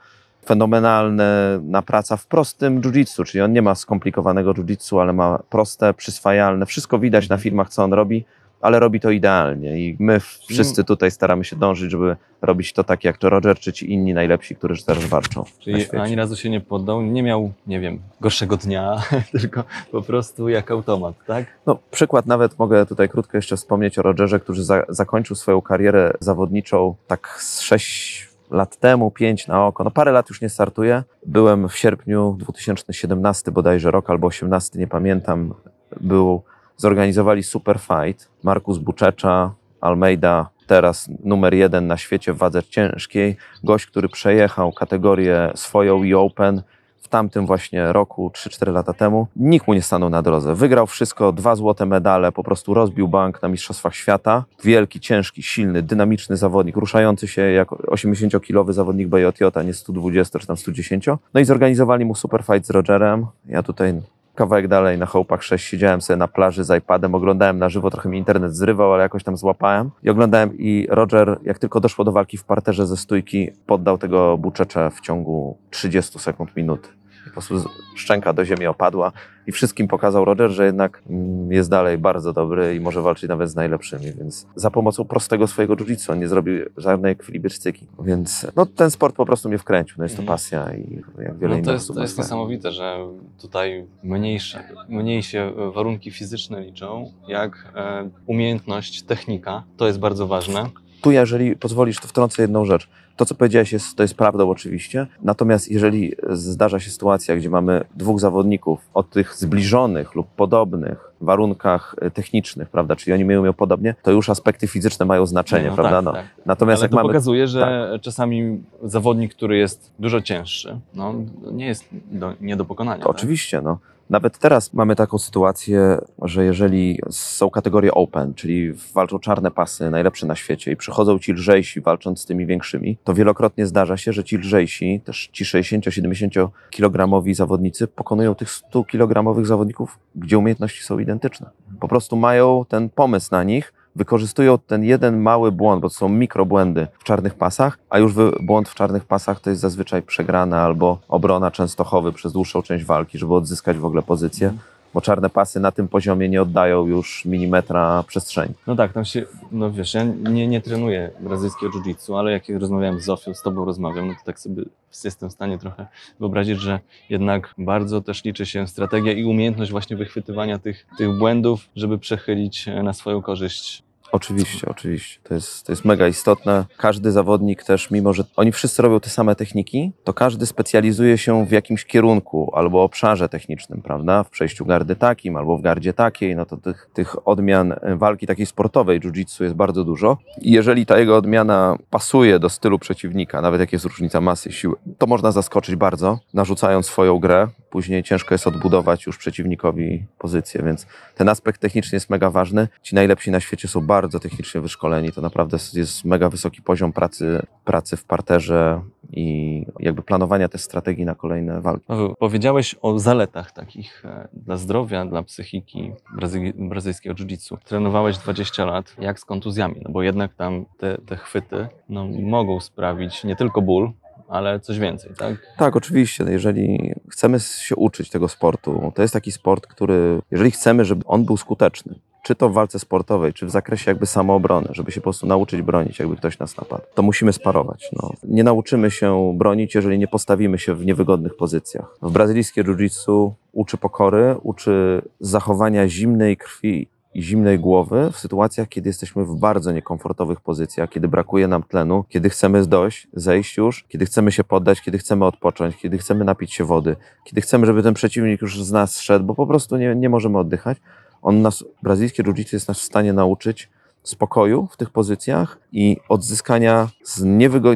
Fenomenalna 0.46 1.82
praca 1.86 2.16
w 2.16 2.26
prostym 2.26 2.80
jiu-jitsu, 2.80 3.24
czyli 3.24 3.42
on 3.42 3.52
nie 3.52 3.62
ma 3.62 3.74
skomplikowanego 3.74 4.54
jiu-jitsu, 4.54 5.00
ale 5.00 5.12
ma 5.12 5.38
proste, 5.50 5.94
przyswajalne. 5.94 6.66
Wszystko 6.66 6.98
widać 6.98 7.28
na 7.28 7.38
filmach, 7.38 7.68
co 7.68 7.84
on 7.84 7.92
robi, 7.92 8.24
ale 8.64 8.80
robi 8.80 9.00
to 9.00 9.10
idealnie 9.10 9.78
i 9.78 9.96
my 9.98 10.20
wszyscy 10.48 10.84
tutaj 10.84 11.10
staramy 11.10 11.44
się 11.44 11.56
dążyć, 11.56 11.90
żeby 11.90 12.16
robić 12.42 12.72
to 12.72 12.84
tak 12.84 13.04
jak 13.04 13.18
to 13.18 13.30
Roger, 13.30 13.58
czy 13.58 13.72
ci 13.72 13.92
inni 13.92 14.14
najlepsi, 14.14 14.56
którzy 14.56 14.84
teraz 14.84 15.04
walczą 15.04 15.44
Czyli 15.58 15.90
ani 15.90 16.14
razu 16.14 16.36
się 16.36 16.50
nie 16.50 16.60
poddał, 16.60 17.02
nie 17.02 17.22
miał, 17.22 17.52
nie 17.66 17.80
wiem, 17.80 17.98
gorszego 18.20 18.56
dnia, 18.56 19.02
tylko 19.38 19.64
po 19.92 20.02
prostu 20.02 20.48
jak 20.48 20.70
automat, 20.70 21.14
tak? 21.26 21.44
No, 21.66 21.78
przykład 21.90 22.26
nawet 22.26 22.58
mogę 22.58 22.86
tutaj 22.86 23.08
krótko 23.08 23.38
jeszcze 23.38 23.56
wspomnieć 23.56 23.98
o 23.98 24.02
Rogerze, 24.02 24.40
który 24.40 24.62
za, 24.62 24.82
zakończył 24.88 25.36
swoją 25.36 25.62
karierę 25.62 26.12
zawodniczą 26.20 26.94
tak 27.06 27.36
z 27.40 27.60
6 27.60 28.33
lat 28.50 28.76
temu, 28.76 29.10
5 29.10 29.48
na 29.48 29.66
oko. 29.66 29.84
No 29.84 29.90
parę 29.90 30.12
lat 30.12 30.28
już 30.28 30.40
nie 30.40 30.48
startuje. 30.48 31.02
Byłem 31.26 31.68
w 31.68 31.76
sierpniu 31.76 32.36
2017 32.38 33.52
bodajże 33.52 33.90
rok 33.90 34.10
albo 34.10 34.26
18, 34.26 34.78
nie 34.78 34.86
pamiętam. 34.86 35.54
Był, 36.00 36.42
zorganizowali 36.76 37.42
super 37.42 37.78
fight. 37.78 38.30
Markus 38.42 38.78
Buczecza, 38.78 39.54
Almeida, 39.80 40.48
teraz 40.66 41.10
numer 41.24 41.54
jeden 41.54 41.86
na 41.86 41.96
świecie 41.96 42.32
w 42.32 42.38
wadze 42.38 42.62
ciężkiej. 42.62 43.36
Gość, 43.64 43.86
który 43.86 44.08
przejechał 44.08 44.72
kategorię 44.72 45.52
swoją 45.54 46.02
i 46.02 46.14
Open 46.14 46.62
w 47.04 47.08
tamtym 47.08 47.46
właśnie 47.46 47.92
roku, 47.92 48.30
3-4 48.34 48.72
lata 48.72 48.92
temu, 48.92 49.26
nikt 49.36 49.68
mu 49.68 49.74
nie 49.74 49.82
stanął 49.82 50.10
na 50.10 50.22
drodze. 50.22 50.54
Wygrał 50.54 50.86
wszystko, 50.86 51.32
dwa 51.32 51.56
złote 51.56 51.86
medale, 51.86 52.32
po 52.32 52.44
prostu 52.44 52.74
rozbił 52.74 53.08
bank 53.08 53.42
na 53.42 53.48
Mistrzostwach 53.48 53.94
Świata. 53.94 54.44
Wielki, 54.64 55.00
ciężki, 55.00 55.42
silny, 55.42 55.82
dynamiczny 55.82 56.36
zawodnik, 56.36 56.76
ruszający 56.76 57.28
się 57.28 57.42
jak 57.42 57.68
80-kilowy 57.68 58.72
zawodnik 58.72 59.08
BJJ, 59.08 59.44
a 59.54 59.62
nie 59.62 59.74
120 59.74 60.38
czy 60.38 60.46
tam 60.46 60.56
110. 60.56 61.06
No 61.34 61.40
i 61.40 61.44
zorganizowali 61.44 62.04
mu 62.04 62.14
super 62.14 62.42
fight 62.44 62.66
z 62.66 62.70
Rogerem. 62.70 63.26
Ja 63.46 63.62
tutaj 63.62 63.94
kawałek 64.34 64.68
dalej 64.68 64.98
na 64.98 65.06
Hołpach 65.06 65.42
6 65.42 65.66
siedziałem 65.66 66.00
sobie 66.00 66.16
na 66.16 66.28
plaży 66.28 66.64
z 66.64 66.78
iPadem, 66.78 67.14
oglądałem 67.14 67.58
na 67.58 67.68
żywo, 67.68 67.90
trochę 67.90 68.08
mi 68.08 68.18
internet 68.18 68.56
zrywał, 68.56 68.94
ale 68.94 69.02
jakoś 69.02 69.24
tam 69.24 69.36
złapałem. 69.36 69.90
I 70.02 70.10
oglądałem 70.10 70.58
i 70.58 70.86
Roger, 70.90 71.38
jak 71.42 71.58
tylko 71.58 71.80
doszło 71.80 72.04
do 72.04 72.12
walki 72.12 72.36
w 72.36 72.44
parterze 72.44 72.86
ze 72.86 72.96
stójki, 72.96 73.50
poddał 73.66 73.98
tego 73.98 74.38
buczecza 74.38 74.90
w 74.90 75.00
ciągu 75.00 75.58
30 75.70 76.18
sekund, 76.18 76.56
minuty. 76.56 76.88
Po 77.24 77.30
prostu 77.30 77.68
szczęka 77.96 78.32
do 78.32 78.44
ziemi 78.44 78.66
opadła 78.66 79.12
i 79.46 79.52
wszystkim 79.52 79.88
pokazał 79.88 80.24
Roger, 80.24 80.50
że 80.50 80.66
jednak 80.66 81.02
mm, 81.10 81.52
jest 81.52 81.70
dalej 81.70 81.98
bardzo 81.98 82.32
dobry 82.32 82.74
i 82.74 82.80
może 82.80 83.02
walczyć 83.02 83.28
nawet 83.28 83.50
z 83.50 83.54
najlepszymi, 83.54 84.12
więc 84.18 84.46
za 84.54 84.70
pomocą 84.70 85.04
prostego 85.04 85.46
swojego 85.46 85.76
jiu-jitsu 85.76 86.12
on 86.12 86.18
nie 86.18 86.28
zrobił 86.28 86.64
żadnej 86.76 87.12
ekwilibrystyki. 87.12 87.86
Więc 88.04 88.46
no, 88.56 88.66
ten 88.66 88.90
sport 88.90 89.16
po 89.16 89.26
prostu 89.26 89.48
mnie 89.48 89.58
wkręcił, 89.58 89.94
no 89.98 90.04
jest 90.04 90.16
to 90.16 90.22
Mhm. 90.22 90.34
pasja 90.38 90.74
i 90.74 91.02
jak 91.18 91.38
wiele 91.38 91.48
No 91.48 91.54
innych 91.54 91.64
to 91.64 91.72
jest, 91.72 91.94
to 91.94 92.02
jest 92.02 92.18
niesamowite, 92.18 92.72
że 92.72 93.06
tutaj 93.40 93.86
mniejsze, 94.02 94.64
mniej 94.88 95.22
się 95.22 95.52
warunki 95.74 96.10
fizyczne 96.10 96.60
liczą, 96.60 97.12
jak 97.28 97.72
e, 97.74 98.10
umiejętność, 98.26 99.02
technika. 99.02 99.62
To 99.76 99.86
jest 99.86 99.98
bardzo 99.98 100.26
ważne. 100.26 100.66
Tu, 101.02 101.10
jeżeli 101.10 101.56
pozwolisz, 101.56 102.00
to 102.00 102.08
wtrącę 102.08 102.42
jedną 102.42 102.64
rzecz. 102.64 102.88
To, 103.16 103.24
co 103.24 103.34
powiedziałeś, 103.34 103.72
jest, 103.72 103.96
to 103.96 104.02
jest 104.02 104.14
prawdą 104.14 104.50
oczywiście. 104.50 105.06
Natomiast 105.22 105.70
jeżeli 105.70 106.12
zdarza 106.30 106.80
się 106.80 106.90
sytuacja, 106.90 107.36
gdzie 107.36 107.50
mamy 107.50 107.84
dwóch 107.96 108.20
zawodników 108.20 108.80
o 108.94 109.02
tych 109.02 109.34
zbliżonych 109.34 110.14
lub 110.14 110.26
podobnych 110.28 111.14
warunkach 111.20 111.94
e, 112.00 112.10
technicznych, 112.10 112.68
prawda, 112.68 112.96
czyli 112.96 113.14
oni 113.14 113.24
mają 113.24 113.52
podobnie, 113.52 113.94
to 114.02 114.10
już 114.10 114.30
aspekty 114.30 114.66
fizyczne 114.66 115.06
mają 115.06 115.26
znaczenie, 115.26 115.64
Nie, 115.64 115.70
no 115.70 115.76
prawda? 115.76 115.96
tak, 115.96 116.04
no. 116.04 116.12
tak. 116.12 116.46
Natomiast 116.46 116.80
Ale 116.80 116.84
jak 116.84 116.90
to 116.90 116.96
mamy 116.96 117.08
pokazuje, 117.08 117.48
że 117.48 117.98
czasami 118.02 118.62
zawodnik, 118.82 119.34
który 119.34 119.58
jest 119.58 119.92
dużo 119.98 120.20
cięższy, 120.20 120.78
no, 120.94 121.14
nie 121.52 121.66
jest 121.66 121.84
do, 122.10 122.32
nie 122.40 122.56
do 122.56 122.64
pokonania. 122.64 123.02
Tak? 123.02 123.10
oczywiście, 123.10 123.60
no. 123.60 123.78
Nawet 124.10 124.38
teraz 124.38 124.72
mamy 124.72 124.96
taką 124.96 125.18
sytuację, 125.18 125.98
że 126.22 126.44
jeżeli 126.44 126.98
są 127.10 127.50
kategorie 127.50 127.94
open, 127.94 128.34
czyli 128.34 128.72
walczą 128.94 129.18
czarne 129.18 129.50
pasy, 129.50 129.90
najlepsze 129.90 130.26
na 130.26 130.34
świecie, 130.34 130.72
i 130.72 130.76
przychodzą 130.76 131.18
ci 131.18 131.32
lżejsi 131.32 131.80
walcząc 131.80 132.20
z 132.20 132.26
tymi 132.26 132.46
większymi, 132.46 132.98
to 133.04 133.14
wielokrotnie 133.14 133.66
zdarza 133.66 133.96
się, 133.96 134.12
że 134.12 134.24
ci 134.24 134.38
lżejsi, 134.38 135.00
też 135.04 135.28
ci 135.32 135.44
60-70 135.44 136.48
kilogramowi 136.70 137.34
zawodnicy, 137.34 137.86
pokonują 137.86 138.34
tych 138.34 138.50
100 138.50 138.84
kilogramowych 138.84 139.46
zawodników, 139.46 139.98
gdzie 140.14 140.38
umiejętności 140.38 140.82
są 140.82 140.98
identyczne. 140.98 141.50
Po 141.80 141.88
prostu 141.88 142.16
mają 142.16 142.64
ten 142.68 142.90
pomysł 142.90 143.28
na 143.30 143.44
nich, 143.44 143.72
wykorzystują 143.96 144.58
ten 144.58 144.84
jeden 144.84 145.20
mały 145.20 145.52
błąd, 145.52 145.82
bo 145.82 145.88
to 145.88 145.94
są 145.94 146.08
mikrobłędy 146.08 146.86
w 146.98 147.04
czarnych 147.04 147.34
pasach, 147.34 147.78
a 147.90 147.98
już 147.98 148.14
błąd 148.40 148.68
w 148.68 148.74
czarnych 148.74 149.04
pasach 149.04 149.40
to 149.40 149.50
jest 149.50 149.62
zazwyczaj 149.62 150.02
przegrana 150.02 150.62
albo 150.62 150.98
obrona 151.08 151.50
Częstochowy 151.50 152.12
przez 152.12 152.32
dłuższą 152.32 152.62
część 152.62 152.84
walki, 152.84 153.18
żeby 153.18 153.34
odzyskać 153.34 153.76
w 153.78 153.84
ogóle 153.84 154.02
pozycję, 154.02 154.52
bo 154.94 155.00
czarne 155.00 155.30
pasy 155.30 155.60
na 155.60 155.72
tym 155.72 155.88
poziomie 155.88 156.28
nie 156.28 156.42
oddają 156.42 156.86
już 156.86 157.24
milimetra 157.24 158.04
przestrzeni. 158.06 158.54
No 158.66 158.76
tak, 158.76 158.92
tam 158.92 159.04
się, 159.04 159.24
no 159.52 159.72
wiesz, 159.72 159.94
ja 159.94 160.04
nie, 160.04 160.48
nie 160.48 160.60
trenuję 160.60 161.10
brazylijskiego 161.20 161.72
jiu-jitsu, 161.78 162.18
ale 162.18 162.32
jak 162.32 162.48
rozmawiałem 162.48 163.00
z 163.00 163.04
Zofią, 163.04 163.34
z 163.34 163.42
tobą 163.42 163.64
rozmawiam, 163.64 164.08
no 164.08 164.14
to 164.14 164.20
tak 164.24 164.40
sobie 164.40 164.62
jestem 165.04 165.30
w 165.30 165.32
stanie 165.32 165.58
trochę 165.58 165.86
wyobrazić, 166.20 166.60
że 166.60 166.80
jednak 167.10 167.54
bardzo 167.58 168.00
też 168.00 168.24
liczy 168.24 168.46
się 168.46 168.66
strategia 168.66 169.12
i 169.12 169.24
umiejętność 169.24 169.70
właśnie 169.70 169.96
wychwytywania 169.96 170.58
tych, 170.58 170.86
tych 170.98 171.18
błędów, 171.18 171.68
żeby 171.76 171.98
przechylić 171.98 172.66
na 172.82 172.92
swoją 172.92 173.22
korzyść. 173.22 173.82
Oczywiście, 174.14 174.66
oczywiście. 174.70 175.20
To 175.22 175.34
jest, 175.34 175.66
to 175.66 175.72
jest 175.72 175.84
mega 175.84 176.08
istotne. 176.08 176.64
Każdy 176.76 177.12
zawodnik 177.12 177.62
też, 177.62 177.90
mimo 177.90 178.12
że 178.12 178.24
oni 178.36 178.52
wszyscy 178.52 178.82
robią 178.82 179.00
te 179.00 179.10
same 179.10 179.34
techniki, 179.36 179.92
to 180.04 180.12
każdy 180.12 180.46
specjalizuje 180.46 181.18
się 181.18 181.46
w 181.46 181.50
jakimś 181.50 181.84
kierunku 181.84 182.50
albo 182.54 182.82
obszarze 182.82 183.28
technicznym, 183.28 183.82
prawda? 183.82 184.24
W 184.24 184.30
przejściu 184.30 184.66
gardy 184.66 184.96
takim 184.96 185.36
albo 185.36 185.58
w 185.58 185.62
gardzie 185.62 185.92
takiej, 185.92 186.36
no 186.36 186.46
to 186.46 186.56
tych, 186.56 186.90
tych 186.92 187.28
odmian 187.28 187.72
e, 187.72 187.96
walki 187.96 188.26
takiej 188.26 188.46
sportowej 188.46 189.00
jiu-jitsu 189.00 189.42
jest 189.42 189.54
bardzo 189.54 189.84
dużo. 189.84 190.18
I 190.40 190.52
jeżeli 190.52 190.86
ta 190.86 190.98
jego 190.98 191.16
odmiana 191.16 191.76
pasuje 191.90 192.38
do 192.38 192.48
stylu 192.48 192.78
przeciwnika, 192.78 193.40
nawet 193.40 193.60
jak 193.60 193.72
jest 193.72 193.84
różnica 193.84 194.20
masy 194.20 194.52
siły, 194.52 194.74
to 194.98 195.06
można 195.06 195.32
zaskoczyć 195.32 195.76
bardzo, 195.76 196.18
narzucając 196.34 196.86
swoją 196.86 197.18
grę. 197.18 197.48
Później 197.74 198.02
ciężko 198.02 198.34
jest 198.34 198.46
odbudować 198.46 199.06
już 199.06 199.18
przeciwnikowi 199.18 200.04
pozycję, 200.18 200.62
więc 200.62 200.86
ten 201.14 201.28
aspekt 201.28 201.60
techniczny 201.60 201.96
jest 201.96 202.10
mega 202.10 202.30
ważny. 202.30 202.68
Ci 202.82 202.94
najlepsi 202.94 203.30
na 203.30 203.40
świecie 203.40 203.68
są 203.68 203.80
bardzo 203.80 204.20
technicznie 204.20 204.60
wyszkoleni. 204.60 205.12
To 205.12 205.20
naprawdę 205.20 205.56
jest- 205.74 206.04
mega 206.04 206.28
wysoki 206.28 206.62
poziom 206.62 206.92
pracy, 206.92 207.42
pracy 207.64 207.96
w 207.96 208.04
parterze 208.04 208.80
i 209.12 209.66
jakby 209.80 210.02
planowania 210.02 210.48
też 210.48 210.60
strategii 210.60 211.04
na 211.04 211.14
kolejne 211.14 211.60
walki. 211.60 211.86
Powiedziałeś 212.18 212.74
o 212.82 212.98
zaletach 212.98 213.52
takich 213.52 214.04
e, 214.04 214.28
dla 214.32 214.56
zdrowia, 214.56 215.04
dla 215.06 215.22
psychiki 215.22 215.92
brazy, 216.16 216.52
brazylijskiego 216.56 217.14
jiu-jitsu. 217.14 217.56
Trenowałeś 217.64 218.18
20 218.18 218.64
lat, 218.64 218.94
jak 218.98 219.20
z 219.20 219.24
kontuzjami, 219.24 219.80
no 219.84 219.90
bo 219.90 220.02
jednak 220.02 220.34
tam 220.34 220.64
te, 220.78 220.98
te 221.06 221.16
chwyty 221.16 221.68
no, 221.88 222.06
mogą 222.22 222.60
sprawić 222.60 223.24
nie 223.24 223.36
tylko 223.36 223.62
ból, 223.62 223.92
ale 224.28 224.60
coś 224.60 224.78
więcej, 224.78 225.12
tak? 225.18 225.34
Tak, 225.58 225.76
oczywiście. 225.76 226.24
Jeżeli 226.28 226.94
chcemy 227.10 227.40
się 227.40 227.76
uczyć 227.76 228.10
tego 228.10 228.28
sportu, 228.28 228.92
to 228.94 229.02
jest 229.02 229.14
taki 229.14 229.32
sport, 229.32 229.66
który, 229.66 230.22
jeżeli 230.30 230.50
chcemy, 230.50 230.84
żeby 230.84 231.02
on 231.06 231.24
był 231.24 231.36
skuteczny, 231.36 231.94
czy 232.22 232.34
to 232.34 232.48
w 232.48 232.52
walce 232.52 232.78
sportowej, 232.78 233.32
czy 233.32 233.46
w 233.46 233.50
zakresie 233.50 233.90
jakby 233.90 234.06
samoobrony, 234.06 234.68
żeby 234.70 234.92
się 234.92 235.00
po 235.00 235.04
prostu 235.04 235.26
nauczyć 235.26 235.62
bronić, 235.62 235.98
jakby 235.98 236.16
ktoś 236.16 236.38
nas 236.38 236.56
napadł, 236.56 236.82
to 236.94 237.02
musimy 237.02 237.32
sparować. 237.32 237.90
No. 237.92 238.10
Nie 238.24 238.44
nauczymy 238.44 238.90
się 238.90 239.34
bronić, 239.38 239.74
jeżeli 239.74 239.98
nie 239.98 240.08
postawimy 240.08 240.58
się 240.58 240.74
w 240.74 240.86
niewygodnych 240.86 241.36
pozycjach. 241.36 241.96
W 242.02 242.12
brazylijskie 242.12 242.64
jiu-jitsu 242.64 243.30
uczy 243.52 243.76
pokory, 243.76 244.36
uczy 244.42 245.02
zachowania 245.20 245.88
zimnej 245.88 246.36
krwi 246.36 246.88
zimnej 247.22 247.58
głowy 247.58 248.10
w 248.12 248.18
sytuacjach, 248.18 248.68
kiedy 248.68 248.88
jesteśmy 248.88 249.24
w 249.24 249.36
bardzo 249.36 249.72
niekomfortowych 249.72 250.40
pozycjach, 250.40 250.90
kiedy 250.90 251.08
brakuje 251.08 251.48
nam 251.48 251.62
tlenu, 251.62 252.04
kiedy 252.08 252.30
chcemy 252.30 252.66
dojść, 252.66 253.08
zejść 253.12 253.56
już, 253.56 253.84
kiedy 253.88 254.06
chcemy 254.06 254.32
się 254.32 254.44
poddać, 254.44 254.80
kiedy 254.80 254.98
chcemy 254.98 255.24
odpocząć, 255.24 255.76
kiedy 255.76 255.98
chcemy 255.98 256.24
napić 256.24 256.54
się 256.54 256.64
wody, 256.64 256.96
kiedy 257.24 257.40
chcemy, 257.40 257.66
żeby 257.66 257.82
ten 257.82 257.94
przeciwnik 257.94 258.42
już 258.42 258.62
z 258.64 258.72
nas 258.72 259.00
szedł, 259.00 259.24
bo 259.24 259.34
po 259.34 259.46
prostu 259.46 259.76
nie, 259.76 259.94
nie 259.94 260.08
możemy 260.08 260.38
oddychać. 260.38 260.78
On 261.22 261.42
nas, 261.42 261.64
brazylijskie 261.82 262.22
jiu-jitsu 262.22 262.52
jest 262.52 262.68
nas 262.68 262.78
w 262.78 262.82
stanie 262.82 263.12
nauczyć 263.12 263.68
spokoju 264.02 264.68
w 264.70 264.76
tych 264.76 264.90
pozycjach 264.90 265.58
i 265.72 265.96
odzyskania 266.08 266.88
z 267.04 267.22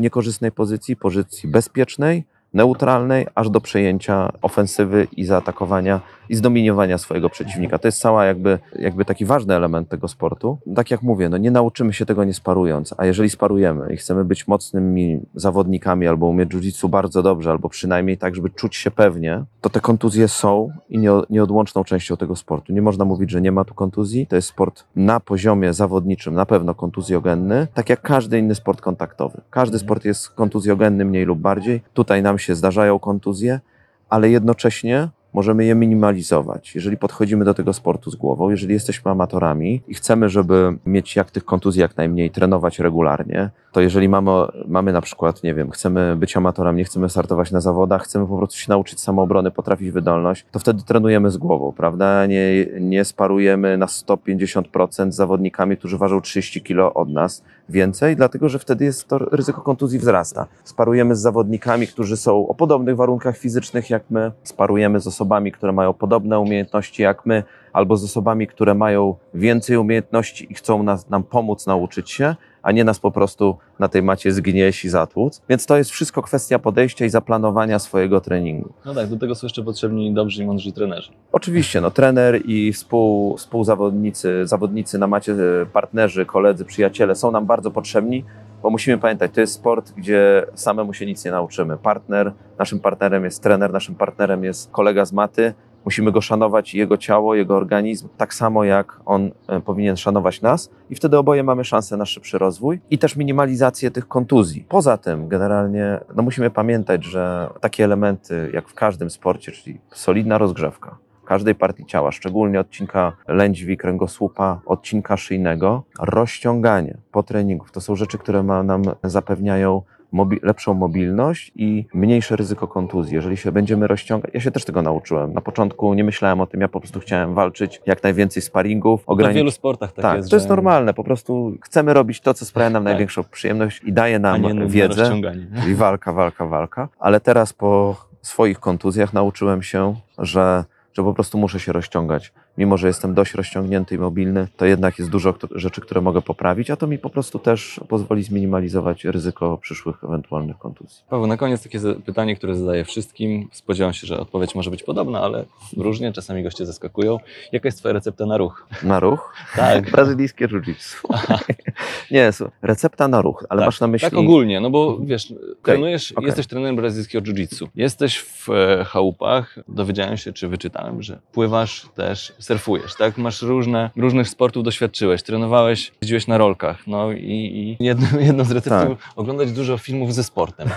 niekorzystnej 0.01 0.53
pozycji, 0.53 0.97
pozycji 0.97 1.49
bezpiecznej, 1.49 2.25
neutralnej, 2.55 3.27
aż 3.35 3.51
do 3.51 3.61
przejęcia 3.61 4.33
ofensywy 4.43 5.09
i 5.13 5.25
zaatakowania 5.25 6.01
i 6.29 6.35
zdominowania 6.35 6.99
swojego 6.99 7.31
przeciwnika. 7.31 7.79
To 7.79 7.89
jest 7.89 8.01
cała 8.01 8.25
jakby, 8.25 8.59
jakby 8.77 9.05
taki 9.05 9.25
ważny 9.25 9.55
element 9.55 9.89
tego 9.89 10.09
sportu. 10.09 10.59
Tak 10.77 10.91
jak 10.91 11.03
mówię, 11.03 11.29
no 11.29 11.37
nie 11.37 11.51
nauczymy 11.51 11.93
się 11.93 12.07
tego 12.07 12.25
nie 12.25 12.35
sparując, 12.35 12.95
a 12.97 13.07
jeżeli 13.07 13.31
sparujemy 13.31 13.93
i 13.93 13.97
chcemy 13.97 14.25
być 14.25 14.49
mocnymi 14.49 15.21
zawodnikami 15.35 16.07
albo 16.07 16.27
umieć 16.27 16.51
jiu-jitsu 16.51 16.89
bardzo 16.89 17.23
dobrze, 17.23 17.51
albo 17.51 17.69
przynajmniej 17.69 18.19
tak, 18.19 18.35
żeby 18.35 18.51
czuć 18.51 18.77
się 18.77 18.91
pewnie, 18.91 19.45
to 19.61 19.71
te 19.71 19.81
kontuzje 19.81 20.29
są 20.29 20.71
i 20.89 20.99
nie, 20.99 21.11
nieodłączną 21.31 21.85
częścią 21.85 22.17
tego 22.17 22.37
sportu. 22.37 22.73
Nie 22.73 22.83
można 22.83 23.05
mówić, 23.05 23.31
że 23.31 23.41
nie 23.41 23.53
ma 23.53 23.65
tu 23.65 23.75
kontuzji. 23.75 24.27
To 24.27 24.37
jest 24.37 24.49
sport 24.49 24.85
na 24.97 25.21
poziomie 25.21 25.73
zawodniczym, 25.73 26.35
na 26.35 26.47
pewno 26.47 26.75
kontuzjogenny, 26.75 27.67
tak 27.75 27.89
jak 27.89 28.03
każdy 28.03 28.39
inny 28.39 28.55
sport 28.55 28.81
kontaktowy. 28.81 29.41
Każdy 29.51 29.79
sport 29.79 30.05
jest 30.05 30.29
kontuzjogenny 30.29 31.05
mniej 31.05 31.25
lub 31.25 31.39
bardziej. 31.39 31.83
Tutaj 31.95 32.23
nam 32.23 32.39
się 32.39 32.55
zdarzają 32.55 32.99
kontuzje, 32.99 33.61
ale 34.09 34.31
jednocześnie 34.31 35.09
możemy 35.39 35.65
je 35.65 35.75
minimalizować. 35.75 36.75
Jeżeli 36.75 36.97
podchodzimy 36.97 37.45
do 37.45 37.55
tego 37.55 37.73
sportu 37.73 38.11
z 38.11 38.17
głową, 38.17 38.51
jeżeli 38.51 38.75
jesteśmy 38.75 39.11
amatorami 39.11 39.83
i 39.89 39.95
chcemy, 39.95 40.29
żeby 40.29 40.79
mieć 40.87 41.17
jak 41.17 41.31
tych 41.31 41.45
kontuzji 41.45 41.81
jak 41.81 41.97
najmniej, 41.97 42.31
trenować 42.31 42.79
regularnie, 42.79 43.51
to 43.73 43.81
jeżeli 43.81 44.09
mamy, 44.09 44.31
mamy 44.69 44.93
na 44.93 45.01
przykład, 45.01 45.43
nie 45.43 45.55
wiem, 45.55 45.71
chcemy 45.71 46.17
być 46.17 46.37
amatorem, 46.37 46.77
nie 46.77 46.85
chcemy 46.85 47.09
startować 47.09 47.53
na 47.53 47.61
zawodach, 47.61 48.03
chcemy 48.03 48.27
po 48.27 48.37
prostu 48.37 48.59
się 48.59 48.67
nauczyć 48.69 49.01
samoobrony, 49.01 49.51
potrafić 49.51 49.91
wydolność, 49.91 50.47
to 50.51 50.59
wtedy 50.59 50.83
trenujemy 50.83 51.31
z 51.31 51.37
głową, 51.37 51.73
prawda? 51.73 52.27
Nie, 52.27 52.67
nie 52.81 53.05
sparujemy 53.05 53.79
na 53.79 53.87
150% 53.87 55.13
z 55.13 55.15
zawodnikami, 55.15 55.77
którzy 55.77 55.99
ważą 55.99 56.21
30 56.21 56.63
kg 56.63 56.97
od 56.97 57.09
nas 57.09 57.45
więcej, 57.69 58.17
dlatego 58.17 58.49
że 58.49 58.59
wtedy 58.59 58.85
jest 58.85 59.09
to 59.09 59.19
ryzyko 59.19 59.61
kontuzji 59.61 59.99
wzrasta. 59.99 60.47
Sparujemy 60.65 61.17
z 61.17 61.21
zawodnikami, 61.21 61.87
którzy 61.87 62.17
są 62.17 62.49
o 62.49 62.55
podobnych 62.55 62.97
warunkach 62.97 63.39
fizycznych 63.39 63.91
jak 63.91 64.03
my, 64.11 64.33
sparujemy 64.43 65.01
z 65.01 65.07
osobami, 65.07 65.53
które 65.53 65.73
mają 65.73 65.93
podobne 65.93 66.41
umiejętności 66.41 67.03
jak 67.03 67.27
my, 67.27 67.43
albo 67.73 67.97
z 67.97 68.05
osobami, 68.05 68.47
które 68.47 68.75
mają 68.75 69.15
więcej 69.35 69.77
umiejętności 69.77 70.53
i 70.53 70.55
chcą 70.55 70.83
nas, 70.83 71.09
nam 71.11 71.23
pomóc 71.23 71.67
nauczyć 71.67 72.11
się, 72.11 72.37
a 72.63 72.73
nie 72.73 72.85
nas 72.85 72.99
po 72.99 73.11
prostu 73.11 73.57
na 73.79 73.89
tej 73.89 74.03
macie 74.03 74.33
zgnieść 74.33 74.85
i 74.85 74.89
zatłuc. 74.89 75.43
Więc 75.49 75.67
to 75.67 75.77
jest 75.77 75.91
wszystko 75.91 76.23
kwestia 76.23 76.59
podejścia 76.59 77.05
i 77.05 77.11
zaplanowania 77.11 77.79
swojego 77.79 78.21
treningu. 78.21 78.73
No 78.85 78.95
tak, 78.95 79.09
do 79.09 79.17
tego 79.17 79.35
są 79.35 79.47
jeszcze 79.47 79.63
potrzebni 79.63 80.15
dobrzy 80.15 80.43
i 80.43 80.47
mądrzy 80.47 80.73
trenerzy. 80.73 81.11
Oczywiście, 81.33 81.81
no, 81.81 81.91
trener 81.91 82.41
i 82.45 82.73
współ, 82.73 83.37
współzawodnicy, 83.37 84.47
zawodnicy 84.47 84.99
na 84.99 85.07
macie, 85.07 85.33
e, 85.33 85.67
partnerzy, 85.67 86.27
koledzy, 86.27 86.65
przyjaciele 86.65 87.15
są 87.15 87.31
nam 87.31 87.47
bardzo 87.47 87.71
potrzebni, 87.71 88.25
bo 88.63 88.71
musimy 88.71 88.99
pamiętać, 88.99 89.31
to 89.35 89.41
jest 89.41 89.55
sport, 89.55 89.93
gdzie 89.97 90.47
samemu 90.55 90.95
się 90.95 91.07
nic 91.07 91.25
nie 91.25 91.31
nauczymy. 91.31 91.77
Partner, 91.77 92.33
naszym 92.59 92.81
partnerem 92.81 93.25
jest 93.25 93.43
trener, 93.43 93.73
naszym 93.73 93.95
partnerem 93.95 94.45
jest 94.45 94.71
kolega 94.71 95.05
z 95.05 95.13
maty. 95.13 95.55
Musimy 95.85 96.13
go 96.13 96.21
szanować, 96.21 96.75
jego 96.75 96.97
ciało, 96.97 97.35
jego 97.35 97.57
organizm, 97.57 98.09
tak 98.17 98.35
samo 98.35 98.65
jak 98.65 99.01
on 99.07 99.31
e, 99.49 99.61
powinien 99.61 99.97
szanować 99.97 100.43
nas, 100.43 100.71
i 100.91 100.95
wtedy 100.95 101.19
oboje 101.19 101.43
mamy 101.43 101.65
szansę 101.65 101.97
na 101.97 102.07
szybszy 102.07 102.39
rozwój 102.39 102.81
i 102.91 102.99
też 102.99 103.17
minimalizację 103.17 103.91
tych 103.91 104.09
kontuzji. 104.09 104.65
Poza 104.69 104.97
tym, 104.97 105.29
generalnie, 105.29 106.01
no 106.17 106.23
musimy 106.23 106.51
pamiętać, 106.51 107.05
że 107.05 107.51
takie 107.61 107.85
elementy, 107.85 108.51
jak 108.55 108.69
w 108.69 108.75
każdym 108.75 109.11
sporcie, 109.11 109.53
czyli 109.53 109.81
solidna 109.91 110.39
rozgrzewka, 110.39 110.99
każdej 111.25 111.55
partii 111.55 111.87
ciała, 111.87 112.13
szczególnie 112.13 112.61
odcinka 112.61 113.13
lędźwi, 113.29 113.77
kręgosłupa, 113.77 114.61
odcinka 114.67 115.17
szyjnego, 115.17 115.83
rozciąganie 116.01 116.97
po 117.13 117.23
treningu. 117.23 117.67
To 117.73 117.81
są 117.81 117.97
rzeczy, 117.97 118.19
które 118.19 118.43
ma, 118.43 118.63
nam 118.63 118.83
zapewniają 119.05 119.83
mobi- 120.13 120.39
lepszą 120.43 120.75
mobilność 120.75 121.53
i 121.57 121.85
mniejsze 121.95 122.37
ryzyko 122.37 122.69
kontuzji. 122.69 123.15
Jeżeli 123.15 123.37
się 123.37 123.53
będziemy 123.53 123.87
rozciągać, 123.87 124.31
ja 124.35 124.41
się 124.41 124.51
też 124.51 124.65
tego 124.65 124.83
nauczyłem. 124.83 125.33
Na 125.33 125.41
początku 125.41 125.95
nie 125.95 126.05
myślałem 126.05 126.41
o 126.41 126.47
tym, 126.47 126.61
ja 126.61 126.69
po 126.69 126.81
prostu 126.81 127.01
chciałem 127.01 127.35
walczyć, 127.35 127.81
jak 127.87 128.03
najwięcej 128.03 128.43
sparingów, 128.43 129.05
No, 129.09 129.15
w 129.17 129.33
wielu 129.33 129.51
sportach 129.51 129.93
tak, 129.93 130.03
Tak, 130.03 130.17
jest, 130.17 130.31
to 130.31 130.37
jest 130.37 130.47
że- 130.49 130.55
normalne. 130.55 130.95
Po 130.95 131.05
prostu 131.05 131.53
chcemy 131.63 131.95
robić 131.95 132.21
to, 132.21 132.35
co 132.35 132.45
sprawia 132.45 132.71
nam 132.71 132.83
Tak. 132.85 132.91
największą 132.93 133.25
przyjemność 133.25 133.83
i 133.85 133.93
daje 133.93 134.19
nam 134.19 134.69
wiedzę. 134.69 135.11
I 135.71 135.75
walka, 135.75 136.13
walka, 136.13 136.47
walka. 136.47 136.89
Ale 136.99 137.21
teraz 137.21 137.53
po 137.53 137.97
swoich 138.23 138.61
kontuzjach 138.61 139.13
nauczyłem 139.13 139.63
się, 139.63 139.95
że, 140.19 140.65
że 140.93 141.03
po 141.03 141.15
prostu 141.15 141.39
muszę 141.39 141.61
się 141.61 141.73
rozciągać. 141.73 142.33
Mimo, 142.59 142.77
że 142.77 142.87
jestem 142.87 143.15
dość 143.15 143.35
rozciągnięty 143.35 143.95
i 143.95 143.99
mobilny, 143.99 144.49
to 144.57 144.67
jednak 144.67 144.99
jest 144.99 145.11
dużo 145.11 145.35
rzeczy, 145.55 145.81
które 145.81 146.01
mogę 146.01 146.23
poprawić, 146.23 146.71
a 146.71 146.77
to 146.77 146.87
mi 146.87 146.99
po 146.99 147.11
prostu 147.11 147.39
też 147.39 147.81
pozwoli 147.89 148.23
zminimalizować 148.23 149.05
ryzyko 149.05 149.59
przyszłych 149.59 150.05
ewentualnych 150.05 150.59
kontuzji. 150.59 151.03
Paweł, 151.11 151.27
na 151.27 151.37
koniec 151.37 151.63
takie 151.63 151.79
pytanie, 152.07 152.37
które 152.37 152.55
zadaję 152.55 152.85
wszystkim. 152.85 153.49
Spodziewam 153.53 153.93
się, 153.93 154.07
że 154.07 154.21
odpowiedź 154.21 154.55
może 154.55 154.71
być 154.71 154.83
podobna, 154.83 155.21
ale 155.21 155.45
różnie, 155.77 156.13
czasami 156.13 156.43
goście 156.43 156.67
zaskakują. 156.67 157.19
Jaka 157.53 157.69
jest 157.69 157.79
Twoja 157.79 157.93
recepta 157.93 158.27
na 158.27 158.37
ruch? 158.37 158.67
Na 158.83 159.01
ruch? 159.01 159.35
Tak. 159.57 159.91
Brazylijskie 159.93 160.49
jiu-jitsu. 160.49 160.97
Nie, 162.11 162.31
recepta 162.63 163.09
na 163.09 163.23
ruch, 163.23 163.45
ale 163.49 163.61
tak, 163.61 163.67
masz 163.67 163.81
na 163.81 163.87
myśli... 163.87 164.11
Tak 164.11 164.19
ogólnie, 164.19 164.61
no 164.61 164.71
bo 164.71 164.99
wiesz, 165.03 165.35
trenujesz, 165.63 166.13
okej. 166.13 166.27
jesteś 166.27 166.47
trenerem 166.47 166.77
brazylijskiego 166.77 167.27
jiu-jitsu. 167.27 167.67
Jesteś 167.75 168.19
w 168.19 168.51
e, 168.51 168.85
chałupach, 168.85 169.59
dowiedziałem 169.69 170.17
się, 170.17 170.33
czy 170.33 170.49
wyczytałem, 170.49 171.03
że 171.03 171.19
pływasz 171.33 171.89
też, 171.95 172.33
surfujesz, 172.49 172.95
tak? 172.95 173.19
Masz 173.19 173.43
różne, 173.43 173.91
różnych 173.97 174.29
sportów 174.29 174.65
doświadczyłeś, 174.65 175.23
trenowałeś, 175.23 175.93
jeździłeś 176.03 176.27
na 176.27 176.39
rolkach, 176.39 176.87
no 176.87 177.13
i, 177.13 177.77
i 177.81 177.85
jedno, 177.85 178.07
jedną 178.29 178.45
z 178.45 178.51
recept 178.51 178.77
Tak. 178.77 178.89
oglądać 179.17 179.53
dużo 179.53 179.79
filmów 179.79 180.15
ze 180.15 180.25
sportem. 180.25 180.69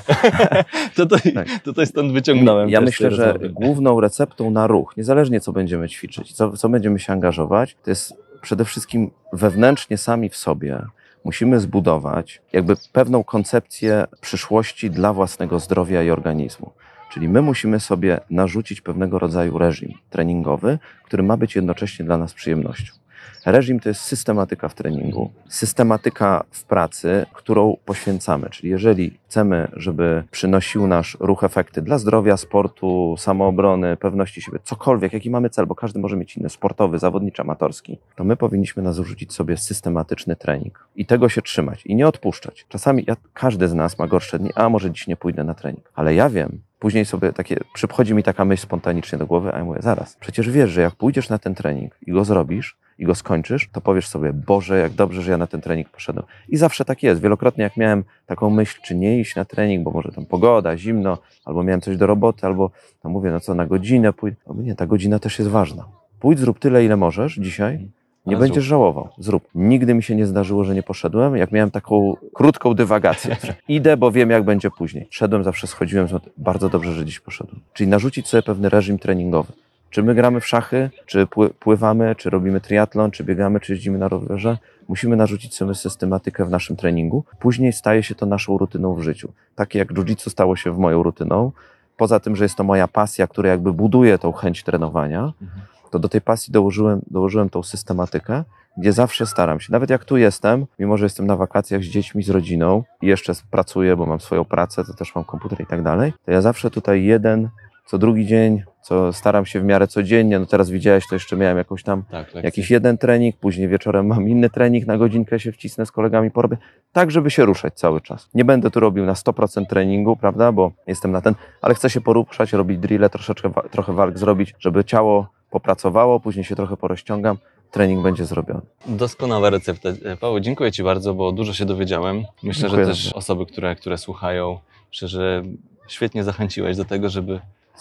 to, 0.95 1.05
to, 1.05 1.15
Tak. 1.33 1.47
to 1.75 1.85
stąd 1.85 2.13
wyciągnąłem. 2.13 2.69
Ja 2.69 2.81
myślę, 2.81 3.11
że 3.11 3.25
rozmowy. 3.25 3.49
główną 3.49 3.99
receptą 3.99 4.51
na 4.51 4.67
ruch, 4.67 4.97
niezależnie 4.97 5.39
co 5.39 5.53
będziemy 5.53 5.89
ćwiczyć, 5.89 6.33
co, 6.33 6.57
co 6.57 6.69
będziemy 6.69 6.99
się 6.99 7.13
angażować, 7.13 7.77
to 7.83 7.89
jest 7.91 8.13
przede 8.41 8.65
wszystkim 8.65 9.11
wewnętrznie 9.33 9.97
sami 9.97 10.29
w 10.29 10.35
sobie 10.37 10.81
musimy 11.23 11.59
zbudować 11.59 12.41
jakby 12.53 12.75
pewną 12.91 13.23
koncepcję 13.23 14.05
przyszłości 14.21 14.89
dla 14.89 15.13
własnego 15.13 15.59
zdrowia 15.59 16.03
i 16.03 16.09
organizmu. 16.09 16.71
Czyli 17.11 17.29
my 17.29 17.41
musimy 17.41 17.79
sobie 17.79 18.19
narzucić 18.29 18.81
pewnego 18.81 19.19
rodzaju 19.19 19.57
reżim 19.57 19.93
treningowy, 20.09 20.79
który 21.03 21.23
ma 21.23 21.37
być 21.37 21.55
jednocześnie 21.55 22.05
dla 22.05 22.17
nas 22.17 22.33
przyjemnością. 22.33 23.00
Reżim 23.45 23.79
to 23.79 23.89
jest 23.89 24.01
systematyka 24.01 24.69
w 24.69 24.75
treningu, 24.75 25.31
systematyka 25.49 26.43
w 26.51 26.63
pracy, 26.63 27.25
którą 27.33 27.77
poświęcamy. 27.85 28.49
Czyli 28.49 28.69
jeżeli 28.69 29.19
chcemy, 29.27 29.67
żeby 29.73 30.23
przynosił 30.31 30.87
nasz 30.87 31.17
ruch 31.19 31.43
efekty 31.43 31.81
dla 31.81 31.97
zdrowia, 31.97 32.37
sportu, 32.37 33.15
samoobrony, 33.17 33.97
pewności 33.97 34.41
siebie, 34.41 34.59
cokolwiek, 34.63 35.13
jaki 35.13 35.29
mamy 35.29 35.49
cel, 35.49 35.67
bo 35.67 35.75
każdy 35.75 35.99
może 35.99 36.17
mieć 36.17 36.37
inny, 36.37 36.49
sportowy, 36.49 36.99
zawodniczy, 36.99 37.41
amatorski, 37.41 37.99
to 38.15 38.23
my 38.23 38.35
powinniśmy 38.35 38.83
narzucić 38.83 39.33
sobie 39.33 39.57
systematyczny 39.57 40.35
trening 40.35 40.87
i 40.95 41.05
tego 41.05 41.29
się 41.29 41.41
trzymać 41.41 41.85
i 41.85 41.95
nie 41.95 42.07
odpuszczać. 42.07 42.65
Czasami 42.69 43.03
ja, 43.07 43.15
każdy 43.33 43.67
z 43.67 43.73
nas 43.73 43.99
ma 43.99 44.07
gorsze 44.07 44.39
dni, 44.39 44.49
a 44.55 44.69
może 44.69 44.91
dziś 44.91 45.07
nie 45.07 45.17
pójdę 45.17 45.43
na 45.43 45.53
trening, 45.53 45.91
ale 45.95 46.15
ja 46.15 46.29
wiem, 46.29 46.61
Później 46.81 47.05
sobie 47.05 47.33
takie, 47.33 47.57
przychodzi 47.73 48.13
mi 48.13 48.23
taka 48.23 48.45
myśl 48.45 48.63
spontanicznie 48.63 49.17
do 49.17 49.27
głowy, 49.27 49.53
a 49.53 49.57
ja 49.57 49.63
mówię, 49.63 49.81
zaraz, 49.81 50.15
przecież 50.19 50.49
wiesz, 50.49 50.69
że 50.69 50.81
jak 50.81 50.95
pójdziesz 50.95 51.29
na 51.29 51.37
ten 51.37 51.55
trening 51.55 51.97
i 52.07 52.11
go 52.11 52.25
zrobisz, 52.25 52.77
i 53.01 53.05
go 53.05 53.15
skończysz, 53.15 53.69
to 53.71 53.81
powiesz 53.81 54.07
sobie, 54.07 54.33
Boże, 54.33 54.79
jak 54.79 54.91
dobrze, 54.91 55.21
że 55.21 55.31
ja 55.31 55.37
na 55.37 55.47
ten 55.47 55.61
trening 55.61 55.89
poszedłem. 55.89 56.25
I 56.49 56.57
zawsze 56.57 56.85
tak 56.85 57.03
jest. 57.03 57.21
Wielokrotnie 57.21 57.63
jak 57.63 57.77
miałem 57.77 58.03
taką 58.25 58.49
myśl, 58.49 58.79
czy 58.83 58.95
nie 58.95 59.19
iść 59.19 59.35
na 59.35 59.45
trening, 59.45 59.83
bo 59.83 59.91
może 59.91 60.11
tam 60.11 60.25
pogoda, 60.25 60.77
zimno, 60.77 61.17
albo 61.45 61.63
miałem 61.63 61.81
coś 61.81 61.97
do 61.97 62.07
roboty, 62.07 62.45
albo 62.47 62.71
no 63.03 63.09
mówię, 63.09 63.31
no 63.31 63.39
co, 63.39 63.55
na 63.55 63.65
godzinę 63.65 64.13
pójdę. 64.13 64.37
No 64.47 64.53
nie, 64.63 64.75
ta 64.75 64.87
godzina 64.87 65.19
też 65.19 65.39
jest 65.39 65.51
ważna. 65.51 65.85
Pójdź, 66.19 66.39
zrób 66.39 66.59
tyle, 66.59 66.85
ile 66.85 66.97
możesz 66.97 67.35
dzisiaj, 67.35 67.87
nie 68.25 68.35
Ale 68.35 68.39
będziesz 68.39 68.63
zrób. 68.63 68.69
żałował. 68.69 69.09
Zrób. 69.17 69.47
Nigdy 69.55 69.93
mi 69.93 70.03
się 70.03 70.15
nie 70.15 70.25
zdarzyło, 70.25 70.63
że 70.63 70.75
nie 70.75 70.83
poszedłem. 70.83 71.35
Jak 71.37 71.51
miałem 71.51 71.71
taką 71.71 72.15
krótką 72.33 72.73
dywagację. 72.73 73.37
Idę, 73.67 73.97
bo 73.97 74.11
wiem, 74.11 74.29
jak 74.29 74.43
będzie 74.43 74.71
później. 74.71 75.07
Szedłem, 75.09 75.43
zawsze 75.43 75.67
schodziłem. 75.67 76.07
Bardzo 76.37 76.69
dobrze, 76.69 76.93
że 76.93 77.05
dziś 77.05 77.19
poszedłem. 77.19 77.59
Czyli 77.73 77.89
narzucić 77.89 78.27
sobie 78.27 78.43
pewny 78.43 78.69
reżim 78.69 78.99
treningowy. 78.99 79.53
Czy 79.91 80.03
my 80.03 80.15
gramy 80.15 80.39
w 80.41 80.47
szachy, 80.47 80.89
czy 81.05 81.25
pły- 81.25 81.49
pływamy, 81.49 82.15
czy 82.15 82.29
robimy 82.29 82.61
triatlon, 82.61 83.11
czy 83.11 83.23
biegamy, 83.23 83.59
czy 83.59 83.73
jeździmy 83.73 83.97
na 83.97 84.07
rowerze, 84.07 84.57
musimy 84.87 85.15
narzucić 85.15 85.55
sobie 85.55 85.75
systematykę 85.75 86.45
w 86.45 86.49
naszym 86.49 86.75
treningu. 86.75 87.23
Później 87.39 87.73
staje 87.73 88.03
się 88.03 88.15
to 88.15 88.25
naszą 88.25 88.57
rutyną 88.57 88.95
w 88.95 89.01
życiu. 89.01 89.31
Takie 89.55 89.79
jak 89.79 89.87
jiu-jitsu 89.93 90.29
stało 90.29 90.55
się 90.55 90.71
w 90.71 90.77
moją 90.77 91.03
rutyną. 91.03 91.51
Poza 91.97 92.19
tym, 92.19 92.35
że 92.35 92.45
jest 92.45 92.55
to 92.55 92.63
moja 92.63 92.87
pasja, 92.87 93.27
która 93.27 93.49
jakby 93.49 93.73
buduje 93.73 94.17
tą 94.17 94.31
chęć 94.31 94.63
trenowania, 94.63 95.33
Mhm. 95.41 95.61
to 95.91 95.99
do 95.99 96.09
tej 96.09 96.21
pasji 96.21 96.53
dołożyłem, 96.53 97.01
dołożyłem 97.11 97.49
tą 97.49 97.63
systematykę, 97.63 98.43
gdzie 98.77 98.93
zawsze 98.93 99.25
staram 99.25 99.59
się, 99.59 99.71
nawet 99.71 99.89
jak 99.89 100.05
tu 100.05 100.17
jestem, 100.17 100.65
mimo 100.79 100.97
że 100.97 101.05
jestem 101.05 101.27
na 101.27 101.35
wakacjach 101.35 101.83
z 101.83 101.85
dziećmi, 101.87 102.23
z 102.23 102.29
rodziną 102.29 102.83
i 103.01 103.07
jeszcze 103.07 103.33
pracuję, 103.51 103.95
bo 103.95 104.05
mam 104.05 104.19
swoją 104.19 104.45
pracę, 104.45 104.83
to 104.85 104.93
też 104.93 105.15
mam 105.15 105.23
komputer 105.23 105.61
i 105.61 105.65
tak 105.65 105.81
dalej, 105.83 106.13
to 106.25 106.31
ja 106.31 106.41
zawsze 106.41 106.71
tutaj 106.71 107.03
jeden, 107.03 107.49
co 107.85 107.97
drugi 107.97 108.25
dzień, 108.25 108.63
co 108.81 109.13
staram 109.13 109.45
się 109.45 109.59
w 109.59 109.63
miarę 109.63 109.87
codziennie, 109.87 110.39
no 110.39 110.45
teraz 110.45 110.69
widziałeś, 110.69 111.07
to 111.07 111.15
jeszcze 111.15 111.35
miałem 111.37 111.57
jakąś 111.57 111.83
tam 111.83 112.03
Tak, 112.11 112.33
jakiś 112.35 112.71
jeden 112.71 112.97
trening, 112.97 113.35
później 113.37 113.67
wieczorem 113.67 114.07
mam 114.07 114.29
inny 114.29 114.49
trening, 114.49 114.87
na 114.87 114.97
godzinkę 114.97 115.39
się 115.39 115.51
wcisnę 115.51 115.85
z 115.85 115.91
kolegami, 115.91 116.31
porobię, 116.31 116.57
tak 116.91 117.11
żeby 117.11 117.31
się 117.31 117.45
ruszać 117.45 117.73
cały 117.73 118.01
czas. 118.01 118.29
Nie 118.33 118.45
będę 118.45 118.71
tu 118.71 118.79
robił 118.79 119.05
na 119.05 119.13
100% 119.13 119.65
treningu, 119.65 120.15
prawda, 120.15 120.51
bo 120.51 120.71
jestem 120.87 121.11
na 121.11 121.21
ten, 121.21 121.35
ale 121.61 121.75
chcę 121.75 121.89
się 121.89 122.01
poruszać, 122.01 122.53
robić 122.53 122.77
drille, 122.79 123.09
troszeczkę, 123.09 123.51
trochę 123.71 123.93
walk 123.93 124.17
zrobić, 124.17 124.53
żeby 124.59 124.83
ciało 124.83 125.27
popracowało, 125.49 126.19
później 126.19 126.45
się 126.45 126.55
trochę 126.55 126.77
porozciągam, 126.77 127.37
trening 127.71 128.03
będzie 128.03 128.25
zrobiony. 128.25 128.61
Doskonała 128.85 129.49
recepta. 129.49 129.89
E, 129.89 130.17
Paweł, 130.17 130.39
dziękuję 130.39 130.71
Ci 130.71 130.83
bardzo, 130.83 131.13
bo 131.13 131.31
dużo 131.31 131.53
się 131.53 131.65
dowiedziałem. 131.65 132.23
Myślę, 132.43 132.61
Dziękuję 132.61 132.85
że 132.85 132.91
też 132.91 133.03
bardzo. 133.05 133.17
osoby, 133.17 133.45
które, 133.45 133.75
które 133.75 133.97
słuchają, 133.97 134.59
myślę, 134.91 135.07
że 135.07 135.43
świetnie 135.87 136.23
zachęciłeś 136.23 136.77
do 136.77 136.85
tego, 136.85 137.09
żeby 137.09 137.39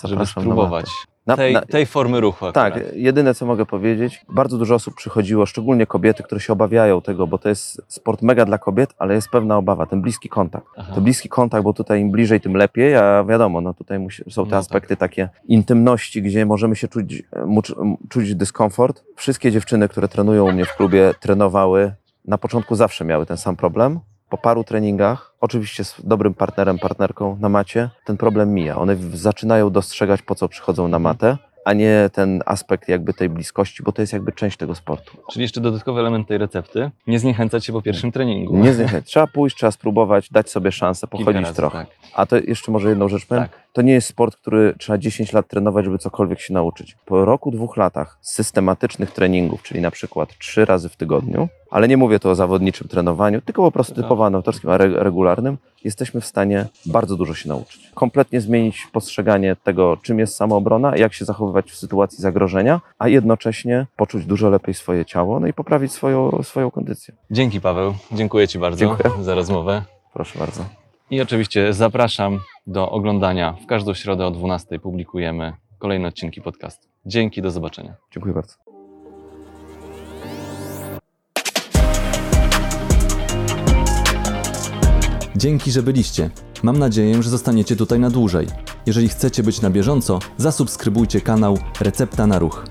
Zapraszam 0.08 0.44
na 0.44 0.50
spróbować 0.50 0.86
Na, 1.26 1.36
tej, 1.36 1.54
na, 1.54 1.60
tej 1.60 1.86
formy 1.86 2.20
ruchu. 2.20 2.46
Akurat. 2.46 2.74
tak, 2.74 2.84
jedyne 2.94 3.34
co 3.34 3.46
mogę 3.46 3.66
powiedzieć, 3.66 4.24
bardzo 4.28 4.58
dużo 4.58 4.74
osób 4.74 4.94
przychodziło, 4.94 5.46
szczególnie 5.46 5.86
kobiety, 5.86 6.22
które 6.22 6.40
się 6.40 6.52
obawiają 6.52 7.00
tego, 7.00 7.26
bo 7.26 7.38
to 7.38 7.48
jest 7.48 7.82
sport 7.88 8.22
mega 8.22 8.44
dla 8.44 8.58
kobiet, 8.58 8.94
ale 8.98 9.14
jest 9.14 9.28
pewna 9.28 9.56
obawa, 9.56 9.86
ten 9.86 10.02
bliski 10.02 10.28
kontakt. 10.28 10.66
Aha. 10.76 10.92
To 10.94 11.00
bliski 11.00 11.28
kontakt, 11.28 11.64
bo 11.64 11.72
tutaj 11.72 12.00
im 12.00 12.10
bliżej, 12.10 12.40
tym 12.40 12.54
lepiej, 12.56 12.96
a 12.96 13.24
wiadomo, 13.24 13.60
no 13.60 13.74
tutaj 13.74 13.98
musi, 13.98 14.24
są 14.30 14.44
te 14.44 14.50
No 14.50 14.56
aspekty 14.56 14.96
takie 14.96 15.28
intymności, 15.48 16.22
gdzie 16.22 16.46
możemy 16.46 16.76
się 16.76 16.88
czuć, 16.88 17.22
czuć 18.08 18.34
dyskomfort. 18.34 19.04
Wszystkie 19.16 19.52
dziewczyny, 19.52 19.88
które 19.88 20.08
trenują 20.08 20.48
u 20.48 20.52
mnie 20.52 20.64
w 20.64 20.76
klubie, 20.76 21.14
trenowały, 21.20 21.92
na 22.24 22.38
początku 22.38 22.74
zawsze 22.74 23.04
miały 23.04 23.26
ten 23.26 23.36
sam 23.36 23.56
problem. 23.56 24.00
Po 24.30 24.38
paru 24.38 24.64
treningach, 24.64 25.34
oczywiście 25.40 25.84
z 25.84 25.94
dobrym 26.04 26.34
partnerem, 26.34 26.78
partnerką 26.78 27.36
na 27.40 27.48
macie, 27.48 27.90
ten 28.04 28.16
problem 28.16 28.54
mija. 28.54 28.76
One 28.76 28.96
zaczynają 29.14 29.70
dostrzegać, 29.70 30.22
po 30.22 30.34
co 30.34 30.48
przychodzą 30.48 30.88
na 30.88 30.98
matę, 30.98 31.38
a 31.64 31.72
nie 31.72 32.10
ten 32.12 32.42
aspekt 32.46 32.88
jakby 32.88 33.14
tej 33.14 33.28
bliskości, 33.28 33.82
bo 33.82 33.92
to 33.92 34.02
jest 34.02 34.12
jakby 34.12 34.32
część 34.32 34.56
tego 34.56 34.74
sportu. 34.74 35.16
Czyli 35.30 35.42
jeszcze 35.42 35.60
dodatkowy 35.60 36.00
element 36.00 36.28
tej 36.28 36.38
recepty. 36.38 36.90
Nie 37.06 37.18
zniechęcać 37.18 37.64
się 37.66 37.72
po 37.72 37.82
pierwszym 37.82 38.12
treningu. 38.12 38.56
Nie 38.56 38.74
zniechęć. 38.74 39.06
Trzeba 39.06 39.26
pójść, 39.26 39.56
trzeba 39.56 39.72
spróbować, 39.72 40.30
dać 40.30 40.50
sobie 40.50 40.72
szansę, 40.72 41.06
pochodzić 41.06 41.42
razy, 41.42 41.54
trochę. 41.54 41.78
Tak. 41.78 41.88
A 42.14 42.26
to 42.26 42.36
jeszcze 42.36 42.72
może 42.72 42.88
jedną 42.88 43.08
rzecz 43.08 43.26
powiem. 43.26 43.44
tak. 43.44 43.59
To 43.72 43.82
nie 43.82 43.92
jest 43.92 44.08
sport, 44.08 44.36
który 44.36 44.74
trzeba 44.78 44.98
10 44.98 45.32
lat 45.32 45.48
trenować, 45.48 45.84
żeby 45.84 45.98
cokolwiek 45.98 46.40
się 46.40 46.54
nauczyć. 46.54 46.96
Po 47.06 47.24
roku, 47.24 47.50
dwóch 47.50 47.76
latach 47.76 48.18
systematycznych 48.20 49.10
treningów, 49.10 49.62
czyli 49.62 49.80
na 49.80 49.90
przykład 49.90 50.38
trzy 50.38 50.64
razy 50.64 50.88
w 50.88 50.96
tygodniu, 50.96 51.48
ale 51.70 51.88
nie 51.88 51.96
mówię 51.96 52.18
tu 52.18 52.28
o 52.28 52.34
zawodniczym 52.34 52.88
trenowaniu, 52.88 53.40
tylko 53.40 53.62
po 53.62 53.70
prostu 53.72 53.92
Aha. 53.92 54.02
typowo 54.02 54.26
amatorskim, 54.26 54.70
regularnym, 54.70 55.58
jesteśmy 55.84 56.20
w 56.20 56.26
stanie 56.26 56.66
bardzo 56.86 57.16
dużo 57.16 57.34
się 57.34 57.48
nauczyć. 57.48 57.90
Kompletnie 57.94 58.40
zmienić 58.40 58.86
postrzeganie 58.92 59.56
tego, 59.64 59.96
czym 60.02 60.18
jest 60.18 60.36
samoobrona, 60.36 60.96
jak 60.96 61.14
się 61.14 61.24
zachowywać 61.24 61.70
w 61.70 61.76
sytuacji 61.76 62.18
zagrożenia, 62.22 62.80
a 62.98 63.08
jednocześnie 63.08 63.86
poczuć 63.96 64.24
dużo 64.24 64.50
lepiej 64.50 64.74
swoje 64.74 65.04
ciało, 65.04 65.40
no 65.40 65.46
i 65.46 65.52
poprawić 65.52 65.92
swoją, 65.92 66.42
swoją 66.42 66.70
kondycję. 66.70 67.14
Dzięki 67.30 67.60
Paweł. 67.60 67.94
Dziękuję 68.12 68.48
Ci 68.48 68.58
bardzo 68.58 68.78
Dziękuję. 68.78 69.10
za 69.24 69.34
rozmowę. 69.34 69.82
Proszę 70.12 70.38
bardzo. 70.38 70.79
I 71.10 71.20
oczywiście 71.20 71.74
zapraszam 71.74 72.40
do 72.66 72.90
oglądania. 72.90 73.52
W 73.52 73.66
każdą 73.66 73.94
środę 73.94 74.26
o 74.26 74.30
12 74.30 74.78
publikujemy 74.78 75.52
kolejne 75.78 76.08
odcinki 76.08 76.42
podcastu. 76.42 76.88
Dzięki, 77.06 77.42
do 77.42 77.50
zobaczenia. 77.50 77.94
Dziękuję 78.12 78.34
bardzo. 78.34 78.54
Dzięki, 85.36 85.70
że 85.70 85.82
byliście. 85.82 86.30
Mam 86.62 86.78
nadzieję, 86.78 87.22
że 87.22 87.30
zostaniecie 87.30 87.76
tutaj 87.76 88.00
na 88.00 88.10
dłużej. 88.10 88.46
Jeżeli 88.86 89.08
chcecie 89.08 89.42
być 89.42 89.60
na 89.60 89.70
bieżąco, 89.70 90.18
zasubskrybujcie 90.36 91.20
kanał 91.20 91.58
Recepta 91.80 92.26
na 92.26 92.38
Ruch. 92.38 92.64